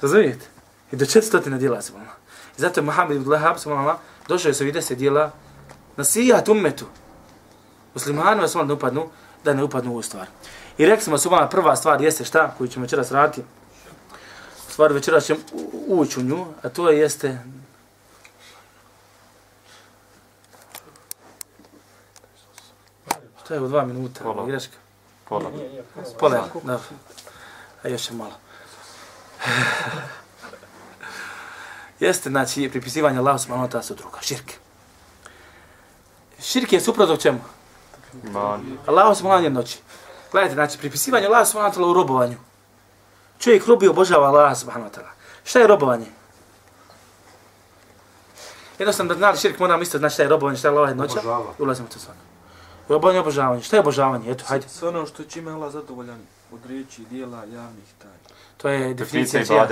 Razumijete? 0.00 0.46
I 0.92 0.96
do 0.96 1.04
400 1.04 1.58
djela 1.58 1.82
se 1.82 1.92
volimo. 1.92 2.10
I 2.58 2.60
zato 2.60 2.80
je 2.80 2.84
Muhammed 2.84 3.16
ibn 3.16 3.30
Lahab 3.30 3.58
sallallahu 3.58 3.98
došao 4.28 4.50
je 4.50 4.54
sa 4.54 4.64
10 4.64 4.94
dijela 4.94 5.32
na 5.96 6.04
sijat 6.04 6.48
ummetu. 6.48 6.86
Muslimanu 7.94 8.48
se 8.48 8.64
da 8.64 8.74
upadnu, 8.74 9.08
da 9.44 9.54
ne 9.54 9.64
upadnu 9.64 9.94
u 9.94 10.02
stvar. 10.02 10.26
I 10.78 10.86
rekli 10.86 11.04
smo 11.04 11.18
subhanallah, 11.18 11.50
prva 11.50 11.76
stvar 11.76 12.02
jeste 12.02 12.24
šta 12.24 12.54
koju 12.58 12.68
ćemo 12.68 12.82
večeras 12.82 13.12
raditi. 13.12 13.42
Stvar 14.68 14.92
večeras 14.92 15.24
ćemo 15.24 15.40
ući 15.86 16.20
u 16.20 16.22
nju, 16.22 16.46
a 16.62 16.68
to 16.68 16.90
je 16.90 16.98
jeste 16.98 17.38
Šta 23.50 23.54
je 23.54 23.60
u 23.60 23.68
dva 23.68 23.84
minuta? 23.84 24.20
Pola. 24.22 24.46
Greška. 24.46 24.76
Pola. 25.28 25.50
Pola, 26.18 26.48
dobro. 26.54 26.78
A 27.82 27.88
još 27.88 28.10
je 28.10 28.16
malo. 28.16 28.32
jeste, 32.00 32.30
znači, 32.30 32.68
pripisivanje 32.70 33.18
Allahu 33.18 33.38
subhanahu 33.38 33.68
wa 33.68 33.72
ta'ala 33.72 33.82
su 33.82 33.94
druga, 33.94 34.18
širk. 34.20 34.52
Širk 36.40 36.72
je 36.72 36.80
suprotno 36.80 37.16
čemu? 37.16 37.40
Allahu 38.86 39.14
subhanahu 39.14 39.44
wa 39.44 39.52
ta'ala 39.52 39.76
Gledajte, 40.32 40.54
znači, 40.54 40.78
pripisivanje 40.78 41.26
Allahu 41.26 41.46
subhanahu 41.46 41.74
wa 41.74 41.78
ta'ala 41.78 41.90
u 41.90 41.94
robovanju. 41.94 42.36
Čovjek 43.38 43.66
robi 43.66 43.88
obožava 43.88 44.28
Allaha 44.28 44.54
subhanahu 44.54 44.90
wa 44.90 44.98
ta'ala. 44.98 45.10
Šta 45.44 45.58
je 45.58 45.66
robovanje? 45.66 46.06
Jednostavno 48.78 49.14
da 49.14 49.18
znali 49.18 49.38
širk 49.38 49.58
moramo 49.58 49.82
isto 49.82 49.98
znači 49.98 50.14
šta 50.14 50.22
je 50.22 50.28
robovanje, 50.28 50.58
šta 50.58 50.68
je 50.68 50.74
Allaha 50.74 50.90
jednoća. 50.90 51.20
Ulazimo 51.58 51.88
u 51.90 51.92
to 51.92 51.98
svako. 51.98 52.29
Robovanje 52.90 53.16
i 53.16 53.20
obožavanje. 53.20 53.62
Šta 53.62 53.76
je 53.76 53.80
obožavanje? 53.80 54.30
Eto, 54.30 54.44
hajde. 54.46 54.68
Sve 54.68 54.88
ono 54.88 55.06
što 55.06 55.24
čime 55.24 55.52
Allah 55.52 55.72
zadovoljan 55.72 56.18
od 56.52 56.66
riječi, 56.66 57.04
dijela, 57.10 57.38
javnih 57.38 57.84
tajni. 57.98 58.16
To 58.56 58.68
je 58.68 58.94
definicija 58.94 59.44
čija. 59.44 59.68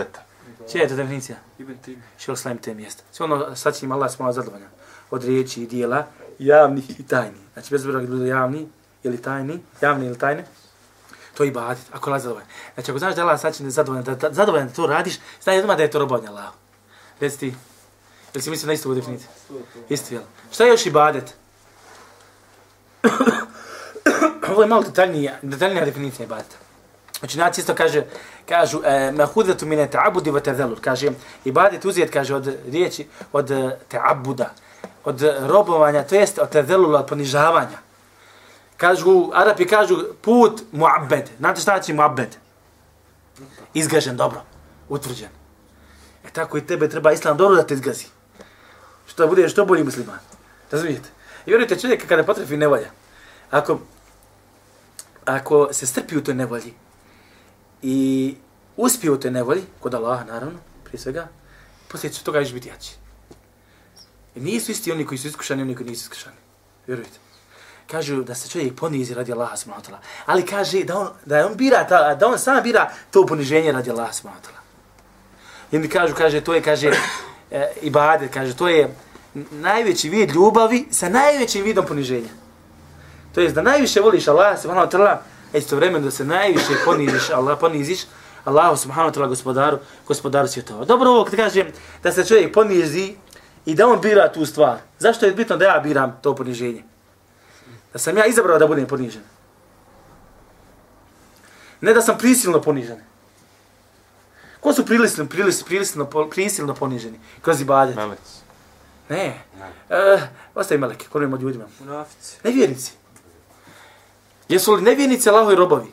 Čija 0.73 0.83
je 0.83 0.89
to 0.89 0.97
definicija? 0.97 1.37
Ibn 1.59 1.75
Tim. 1.85 2.03
Šel 2.19 2.37
slavim 2.37 2.59
te 2.59 2.75
mjesta. 2.75 3.03
Sve 3.13 3.25
ono 3.25 3.57
sa 3.57 3.73
čim 3.73 3.93
Allah 3.93 4.13
smo 4.13 4.33
zadovoljan. 4.33 4.69
Od 5.11 5.25
riječi 5.25 5.63
i 5.63 5.67
dijela, 5.67 6.07
javnih 6.39 7.01
i 7.01 7.07
tajni. 7.07 7.39
Znači, 7.53 7.71
bez 7.71 7.87
obzira 7.87 8.01
da 8.01 8.07
budu 8.07 8.27
javni 8.27 8.69
ili 9.03 9.23
tajni, 9.23 9.61
javni 9.81 10.07
ili 10.07 10.19
tajne, 10.19 10.45
to 11.35 11.43
je 11.43 11.49
ibadet, 11.49 11.85
ako 11.93 12.11
Allah 12.11 12.23
zadovoljan. 12.23 12.49
Znači, 12.75 12.91
ako 12.91 12.99
znaš 12.99 13.15
da 13.15 13.21
je 13.21 13.25
Allah 13.25 13.41
sačin 13.41 13.71
zadovoljan, 13.71 14.05
da, 14.05 14.15
da, 14.15 14.33
zadovoljan 14.33 14.69
da 14.69 14.75
to 14.75 14.87
radiš, 14.87 15.19
znaš 15.43 15.59
odmah 15.59 15.77
da 15.77 15.83
je 15.83 15.91
to 15.91 15.99
robovanje 15.99 16.29
Allah. 16.29 16.53
Reci 17.21 17.39
ti, 17.39 17.55
jel 18.35 18.43
si 18.43 18.51
misli 18.51 18.67
na 18.67 18.73
istu 18.73 18.95
definiciju? 18.95 19.29
Isti, 19.89 20.15
jel? 20.15 20.23
Šta 20.51 20.65
je 20.65 20.71
još 20.71 20.87
ibadet? 20.87 21.35
Ovo 24.53 24.63
je 24.63 24.69
malo 24.69 24.83
detaljnija, 24.83 25.39
detaljnija 25.43 25.85
definicija 25.85 26.27
ibadeta. 26.27 26.57
Znači, 27.19 27.33
Učinjaci 27.33 27.61
isto 27.61 27.75
kaže, 27.75 28.05
kažu, 28.49 28.81
e, 28.85 29.13
mahudetu 29.13 29.67
mine 29.67 29.89
ta'abudi 29.91 30.33
wa 30.33 30.41
tadhalul. 30.41 30.77
Kaže, 30.81 31.11
ibadet 31.45 31.85
uzijet, 31.85 32.11
kaže, 32.13 32.35
od 32.35 32.57
riječi, 32.67 33.07
od 33.33 33.51
e, 33.51 33.79
ta'abuda, 33.91 34.47
od 35.05 35.23
robovanja, 35.41 36.03
to 36.03 36.15
jest 36.15 36.39
od 36.39 36.51
tadhalula, 36.51 37.01
od 37.01 37.07
ponižavanja. 37.07 37.79
Kažu, 38.77 39.31
Arapi 39.35 39.67
kažu, 39.67 39.97
put 40.23 40.63
muabbed. 40.73 41.31
Znate 41.39 41.61
šta 41.61 41.73
znači 41.73 41.93
muabbed? 41.93 42.37
Izgažen, 43.75 44.17
dobro, 44.17 44.41
utvrđen. 44.89 45.29
E 46.25 46.31
tako 46.31 46.59
i 46.59 46.67
tebe 46.67 46.89
treba 46.89 47.13
Islam 47.13 47.37
dobro 47.37 47.57
da 47.57 47.67
te 47.67 47.75
izgazi. 47.75 48.07
Što 49.07 49.23
da 49.23 49.27
bude 49.29 49.49
što 49.49 49.65
bolji 49.65 49.85
musliman. 49.85 50.19
Razumijete? 50.71 51.09
I 51.47 51.51
vjerujte, 51.51 51.79
čovjek 51.79 52.07
kada 52.09 52.25
potrefi 52.25 52.57
nevolja, 52.57 52.91
ako, 53.51 53.81
ako 55.25 55.69
se 55.73 55.87
strpi 55.87 56.17
u 56.17 56.25
toj 56.25 56.35
nevolji, 56.35 56.75
i 57.83 58.35
uspije 58.77 59.11
u 59.11 59.21
toj 59.21 59.31
nevolji, 59.31 59.63
kod 59.81 59.95
Allaha 59.95 60.25
naravno, 60.25 60.59
prije 60.85 61.01
svega, 61.01 61.29
poslije 61.89 62.13
će 62.13 62.25
toga 62.25 62.39
još 62.39 62.53
biti 62.53 62.69
jači. 62.69 62.91
I 64.35 64.41
nisu 64.41 64.71
isti 64.71 64.93
oni 64.93 65.07
koji 65.07 65.19
su 65.19 65.29
iskušani, 65.29 65.63
oni 65.63 65.75
koji 65.75 65.89
nisu 65.89 66.03
iskušani. 66.03 66.37
Vjerujte. 66.87 67.19
Kažu 67.87 68.23
da 68.23 68.35
se 68.35 68.49
čovjek 68.49 68.75
ponizi 68.75 69.15
radi 69.15 69.33
Allaha 69.33 69.57
subhanahu 69.57 69.87
wa 69.87 69.91
ta'ala. 69.91 69.99
Ali 70.27 70.47
kaže 70.47 70.85
da 70.85 70.99
on, 70.99 71.09
da 71.25 71.47
on 71.47 71.57
bira, 71.57 71.87
ta, 71.87 72.15
da 72.15 72.27
on 72.27 72.39
sam 72.39 72.63
bira 72.63 72.91
to 73.11 73.27
poniženje 73.27 73.73
radi 73.73 73.91
Allaha 73.91 74.13
subhanahu 74.13 74.43
wa 74.43 74.49
ta'ala. 74.49 74.59
I 75.73 75.79
mi 75.79 75.89
kažu, 75.89 76.15
kaže, 76.15 76.41
to 76.41 76.55
je, 76.55 76.63
kaže, 76.63 76.91
e, 77.51 77.73
ibadet, 77.83 78.33
kaže, 78.35 78.57
to 78.57 78.69
je 78.69 78.95
najveći 79.51 80.09
vid 80.09 80.31
ljubavi 80.31 80.87
sa 80.91 81.09
najvećim 81.09 81.65
vidom 81.65 81.87
poniženja. 81.87 82.48
To 83.35 83.41
jest 83.41 83.55
da 83.55 83.63
najviše 83.63 84.01
voliš 84.01 84.29
Allaha 84.29 84.57
subhanahu 84.57 84.87
wa 84.87 84.91
ta'ala, 84.91 85.19
a 85.55 85.57
istovremeno 85.59 86.05
da 86.05 86.11
se 86.11 86.25
najviše 86.25 86.75
poniziš, 86.85 87.31
Allah 87.31 87.59
poniziš, 87.61 88.01
Allahu 88.45 88.77
subhanahu 88.77 89.11
wa 89.11 89.15
ta'ala 89.15 89.29
gospodaru, 89.29 89.79
gospodaru 90.07 90.49
svjetova. 90.49 90.85
Dobro 90.85 91.11
ovo 91.11 91.25
kad 91.25 91.37
kažem 91.37 91.67
da 92.03 92.13
se 92.13 92.27
čovjek 92.27 92.55
ponizi 92.55 93.15
i 93.67 93.75
da 93.75 93.89
on 93.89 94.01
bira 94.01 94.33
tu 94.33 94.47
stvar. 94.47 94.79
Zašto 94.99 95.27
je 95.27 95.33
bitno 95.33 95.57
da 95.57 95.65
ja 95.65 95.81
biram 95.81 96.19
to 96.23 96.35
poniženje? 96.35 96.83
Da 97.93 97.99
sam 97.99 98.17
ja 98.17 98.27
izabrao 98.27 98.59
da 98.59 98.67
budem 98.67 98.87
ponižen. 98.87 99.23
Ne 101.81 101.95
da 101.95 102.03
sam 102.03 102.19
prisilno 102.19 102.63
ponižen. 102.63 103.01
Ko 104.61 104.73
su 104.73 104.87
prisilno, 104.87 105.29
prisilno, 105.29 105.65
prisilno, 105.67 106.29
prisilno 106.31 106.75
poniženi? 106.75 107.21
Kroz 107.43 107.61
ibadet. 107.61 107.97
Melec. 107.97 108.43
Ne. 109.09 109.41
Uh, 109.89 110.21
ostaje 110.55 110.79
meleke, 110.79 111.07
korim 111.13 111.33
od 111.33 111.43
ljudima. 111.43 111.65
Munafici. 111.81 112.37
Nevjernici. 112.45 112.98
Jesu 114.49 114.75
li 114.75 114.83
nevjernici 114.83 115.29
Allahovi 115.29 115.57
robovi? 115.57 115.87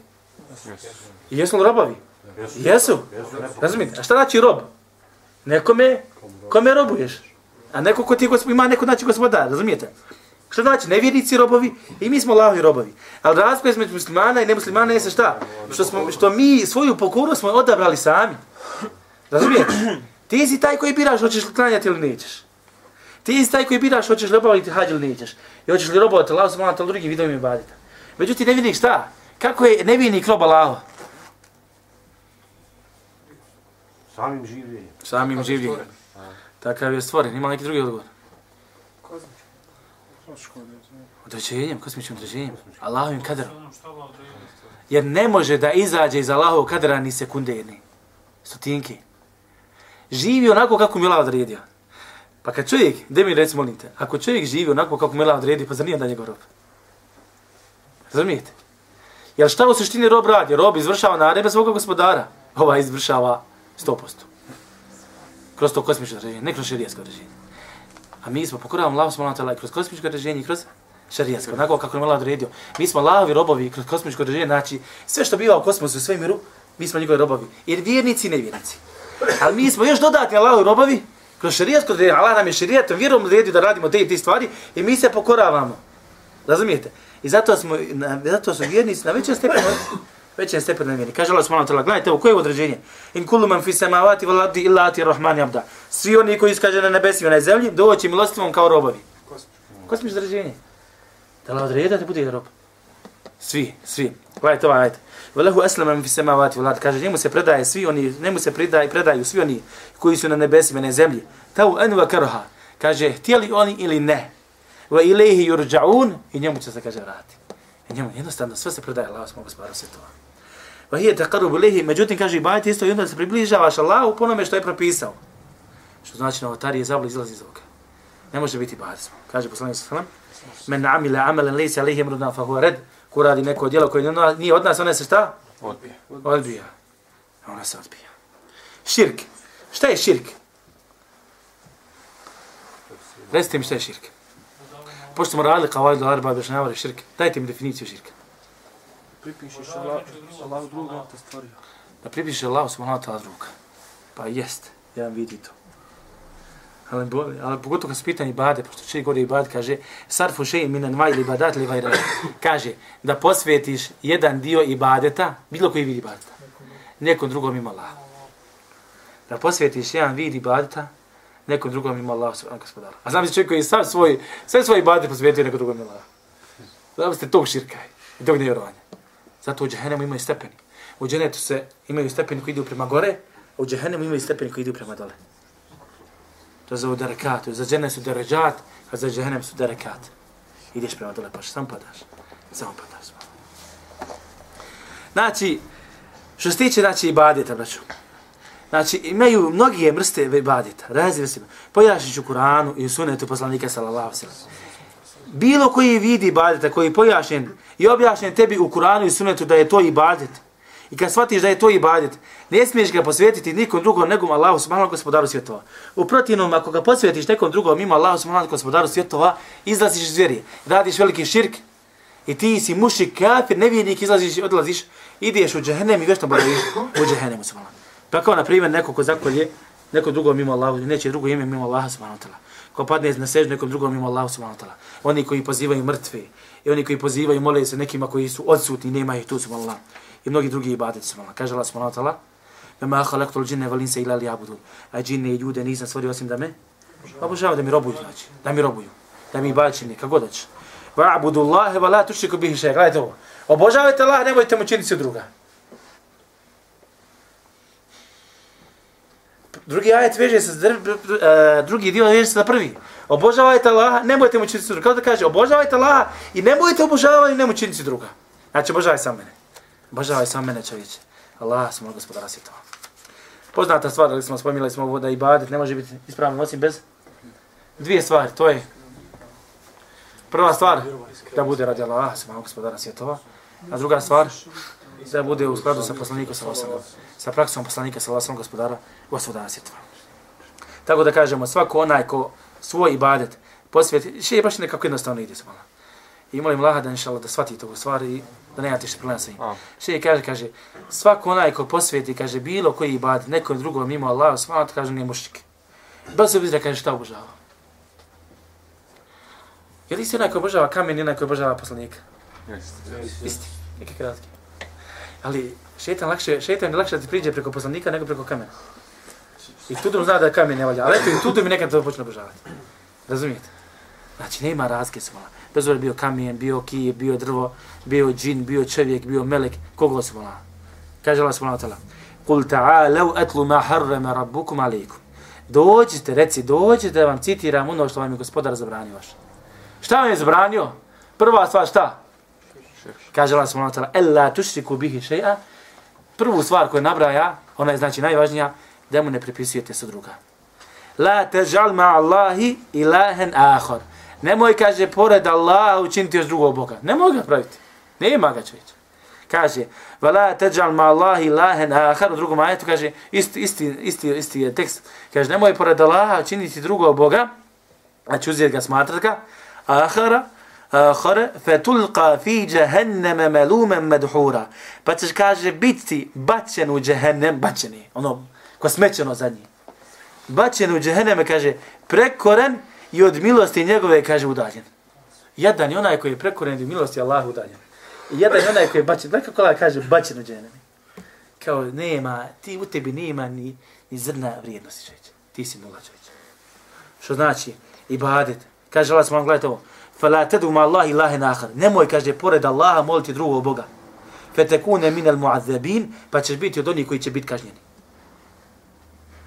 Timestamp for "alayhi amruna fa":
131.82-132.41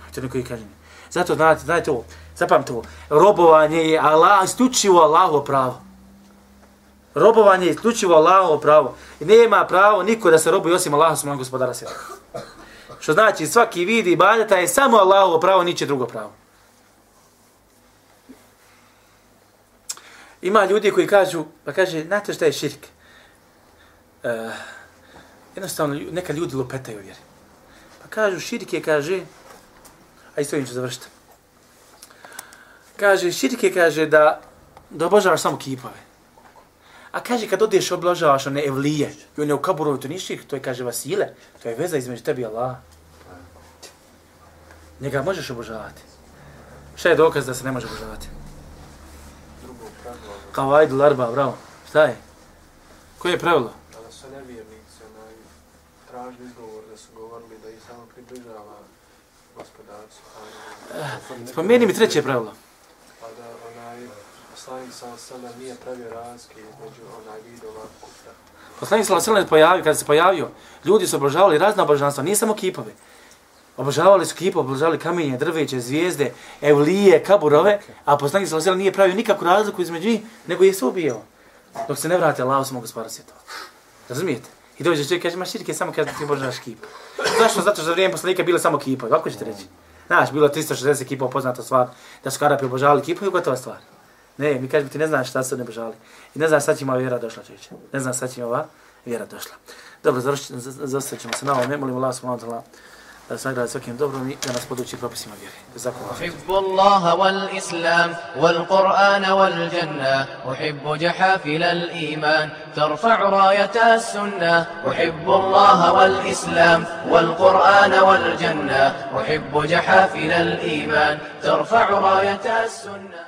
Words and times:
Od 0.08 0.18
onih 0.18 0.30
koji 0.30 0.44
kažnjeni. 0.44 0.72
Zato 1.10 1.34
znate, 1.34 1.64
znate 1.64 1.90
ovo, 1.90 2.04
zapamte 2.36 2.72
ovo, 2.72 2.82
robovanje 3.10 3.78
je 3.78 3.98
Allah, 3.98 4.44
isključivo 4.44 5.00
Allahovo 5.00 5.44
pravo. 5.44 5.80
Robovanje 7.14 7.66
je 7.66 7.70
isključivo 7.70 8.14
Allahovo 8.14 8.58
pravo. 8.58 8.94
I 9.20 9.24
nema 9.24 9.66
pravo 9.66 10.02
niko 10.02 10.30
da 10.30 10.38
se 10.38 10.50
robuje 10.50 10.74
osim 10.74 10.94
Allaha 10.94 11.16
subhanahu 11.16 11.38
gospodara 11.38 11.74
sveta. 11.74 11.94
Što 13.00 13.12
znači 13.12 13.46
svaki 13.46 13.84
vid 13.84 14.06
ibadeta 14.06 14.56
je 14.56 14.68
samo 14.68 14.96
Allahovo 14.96 15.40
pravo, 15.40 15.62
niče 15.62 15.86
drugo 15.86 16.06
pravo. 16.06 16.30
Ima 20.42 20.64
ljudi 20.64 20.90
koji 20.90 21.06
kažu, 21.06 21.44
pa 21.64 21.72
kaže, 21.72 22.04
znate 22.04 22.34
šta 22.34 22.44
je 22.44 22.52
širk? 22.52 22.86
Uh, 24.22 24.52
jednostavno, 25.54 26.00
neka 26.10 26.32
ljudi 26.32 26.56
lupetaju 26.56 26.98
vjeri. 26.98 27.20
Pa 28.02 28.08
kažu, 28.08 28.40
širk 28.40 28.72
je, 28.72 28.82
kaže, 28.82 29.20
a 30.36 30.40
isto 30.40 30.56
im 30.56 30.66
ću 30.66 30.72
završiti. 30.72 31.06
Kaže, 32.96 33.32
širk 33.32 33.62
je, 33.62 33.74
kaže, 33.74 34.06
da, 34.06 34.40
da 34.90 35.06
obožavaš 35.06 35.40
samo 35.40 35.58
kipove. 35.58 36.08
A 37.12 37.20
kaže, 37.20 37.48
kad 37.48 37.62
odeš 37.62 37.90
obožavaš 37.92 38.46
one 38.46 38.64
evlije, 38.66 39.14
i 39.36 39.40
one 39.40 39.54
u 39.54 39.62
kaburovi, 39.62 40.00
to 40.00 40.08
nije 40.08 40.20
širk, 40.20 40.46
to 40.46 40.56
je, 40.56 40.62
kaže, 40.62 40.84
vasile, 40.84 41.28
to 41.62 41.68
je 41.68 41.74
veza 41.74 41.96
između 41.96 42.22
tebi 42.22 42.42
i 42.42 42.46
Allah. 42.46 42.76
Njega 45.00 45.22
možeš 45.22 45.50
obožavati. 45.50 46.02
Šta 46.96 47.08
je 47.08 47.16
dokaz 47.16 47.46
da 47.46 47.54
se 47.54 47.64
ne 47.64 47.72
može 47.72 47.86
obožavati? 47.86 48.37
Kao 50.52 50.74
ajdu 50.74 50.96
larba, 50.96 51.30
bravo. 51.32 51.56
Šta 51.88 52.02
je? 52.02 52.16
Koje 53.18 53.32
je 53.32 53.38
pravilo? 53.38 53.72
Da 53.92 54.12
su 54.12 54.26
nevjernici 54.30 54.98
onaj, 55.10 55.34
tražili 56.10 56.46
izgovor 56.48 56.82
da 56.90 56.96
su 56.96 57.08
govorili 57.16 57.58
da 57.62 57.70
ih 57.70 57.78
samo 57.88 58.06
približava 58.14 58.78
gospodarcu. 59.56 60.20
Spomeni 61.52 61.86
mi 61.86 61.94
treće 61.94 62.22
pravilo. 62.22 62.52
Pa 63.20 63.26
da 63.26 63.48
onaj, 63.68 64.08
poslanik 64.50 64.94
sam 64.94 65.18
sada 65.18 65.48
nije 65.58 65.74
pravio 65.76 66.10
razke 66.10 66.54
između 66.54 67.02
onaj 67.22 67.40
vidova 67.50 67.84
kufra. 68.00 68.32
Poslanik 68.80 69.10
ve 69.10 69.20
sellem 69.20 69.46
pojavio, 69.48 69.84
kada 69.84 69.94
se 69.94 70.04
pojavio, 70.04 70.48
ljudi 70.84 71.06
su 71.06 71.16
obožavali 71.16 71.58
razna 71.58 71.84
božanstva, 71.84 72.24
nije 72.24 72.36
samo 72.36 72.54
kipove. 72.54 72.92
Obožavali 73.78 74.26
su 74.26 74.34
kipa, 74.34 74.60
obožavali 74.60 74.98
kamenje, 74.98 75.36
drveće, 75.38 75.80
zvijezde, 75.80 76.32
evlije, 76.62 77.22
kaburove, 77.24 77.78
a 78.04 78.16
poslanik 78.16 78.48
sallallahu 78.48 78.68
alejhi 78.68 78.82
nije 78.82 78.92
pravio 78.92 79.14
nikakvu 79.14 79.44
razliku 79.44 79.82
između 79.82 80.08
njih, 80.08 80.20
nego 80.46 80.64
je 80.64 80.74
sve 80.74 80.92
bio. 80.92 81.16
Dok 81.88 81.98
se 81.98 82.08
ne 82.08 82.16
vrate 82.18 82.42
Allahu 82.42 82.74
mogu 82.74 82.80
gospodara 82.80 83.10
svjetova. 83.10 83.40
Razumijete? 84.08 84.48
I 84.78 84.82
dođe 84.82 85.04
čovjek 85.04 85.22
kaže, 85.22 85.36
ma 85.36 85.44
širke 85.44 85.74
samo 85.74 85.92
kaže 85.92 86.10
da 86.10 86.18
ti 86.18 86.24
obožavaš 86.24 86.58
kipa. 86.58 86.86
Zašto? 87.38 87.62
Zato 87.62 87.74
što 87.74 87.84
za 87.84 87.92
vrijeme 87.92 88.12
poslanika 88.12 88.42
bile 88.42 88.58
samo 88.58 88.78
kipa. 88.78 89.08
Kako 89.08 89.30
ćete 89.30 89.44
reći. 89.44 89.64
Znaš, 90.06 90.32
bilo 90.32 90.48
360 90.48 91.04
kipa 91.04 91.28
poznata 91.28 91.62
stvar 91.62 91.88
da 92.24 92.30
su 92.30 92.44
Arapi 92.44 92.64
obožavali 92.64 93.02
kipovi, 93.02 93.30
gotova 93.30 93.56
stvar. 93.56 93.78
Ne, 94.36 94.54
mi 94.60 94.68
kažemo 94.68 94.90
ti 94.90 94.98
ne 94.98 95.06
znaš 95.06 95.30
šta 95.30 95.42
su 95.42 95.56
ne 95.56 95.62
obožavali. 95.62 95.94
I 96.34 96.38
ne 96.38 96.48
znaš 96.48 96.62
šta 96.62 96.74
će 96.74 96.84
ima 96.84 96.96
vjera 96.96 97.18
došla 97.18 97.42
čovječe. 97.42 97.70
Ne 97.92 98.00
znaš 98.00 98.16
šta 98.16 98.28
će 98.28 98.40
ima 98.40 98.48
ova 98.48 98.66
vjera 99.04 99.26
došla. 99.26 99.54
Dobro, 100.02 100.20
završit 100.20 101.20
ćemo 101.20 101.32
se 101.32 101.46
na 101.46 101.52
ovome. 101.52 101.76
Molim 101.76 101.96
Allah 101.96 102.14
subhanahu 102.14 102.46
wa 102.46 102.50
ta'ala 102.50 102.62
da 103.28 103.38
se 103.38 103.48
nagrada 103.48 103.68
svakim 103.68 103.96
dobrom 103.96 104.30
i 104.30 104.36
da 104.46 104.52
nas 104.52 104.66
poduči. 104.66 104.96
أحب 106.12 106.48
الله 106.48 107.14
والإسلام 107.14 108.10
والقرآن 108.36 109.24
والجنة. 109.30 110.26
أحب 110.52 110.96
جحافل 110.98 111.62
الإيمان. 111.62 112.50
ترفع 112.76 113.18
راية 113.22 113.94
السنة. 113.94 114.66
أحب 114.88 115.26
الله 115.30 115.92
والإسلام 115.92 116.84
والقرآن 117.08 117.92
والجنة. 117.92 118.82
أحب 119.20 119.66
جحافل 119.66 120.32
الإيمان. 120.32 121.18
ترفع 121.42 121.90
راية 121.90 122.64
السنة. 122.64 123.16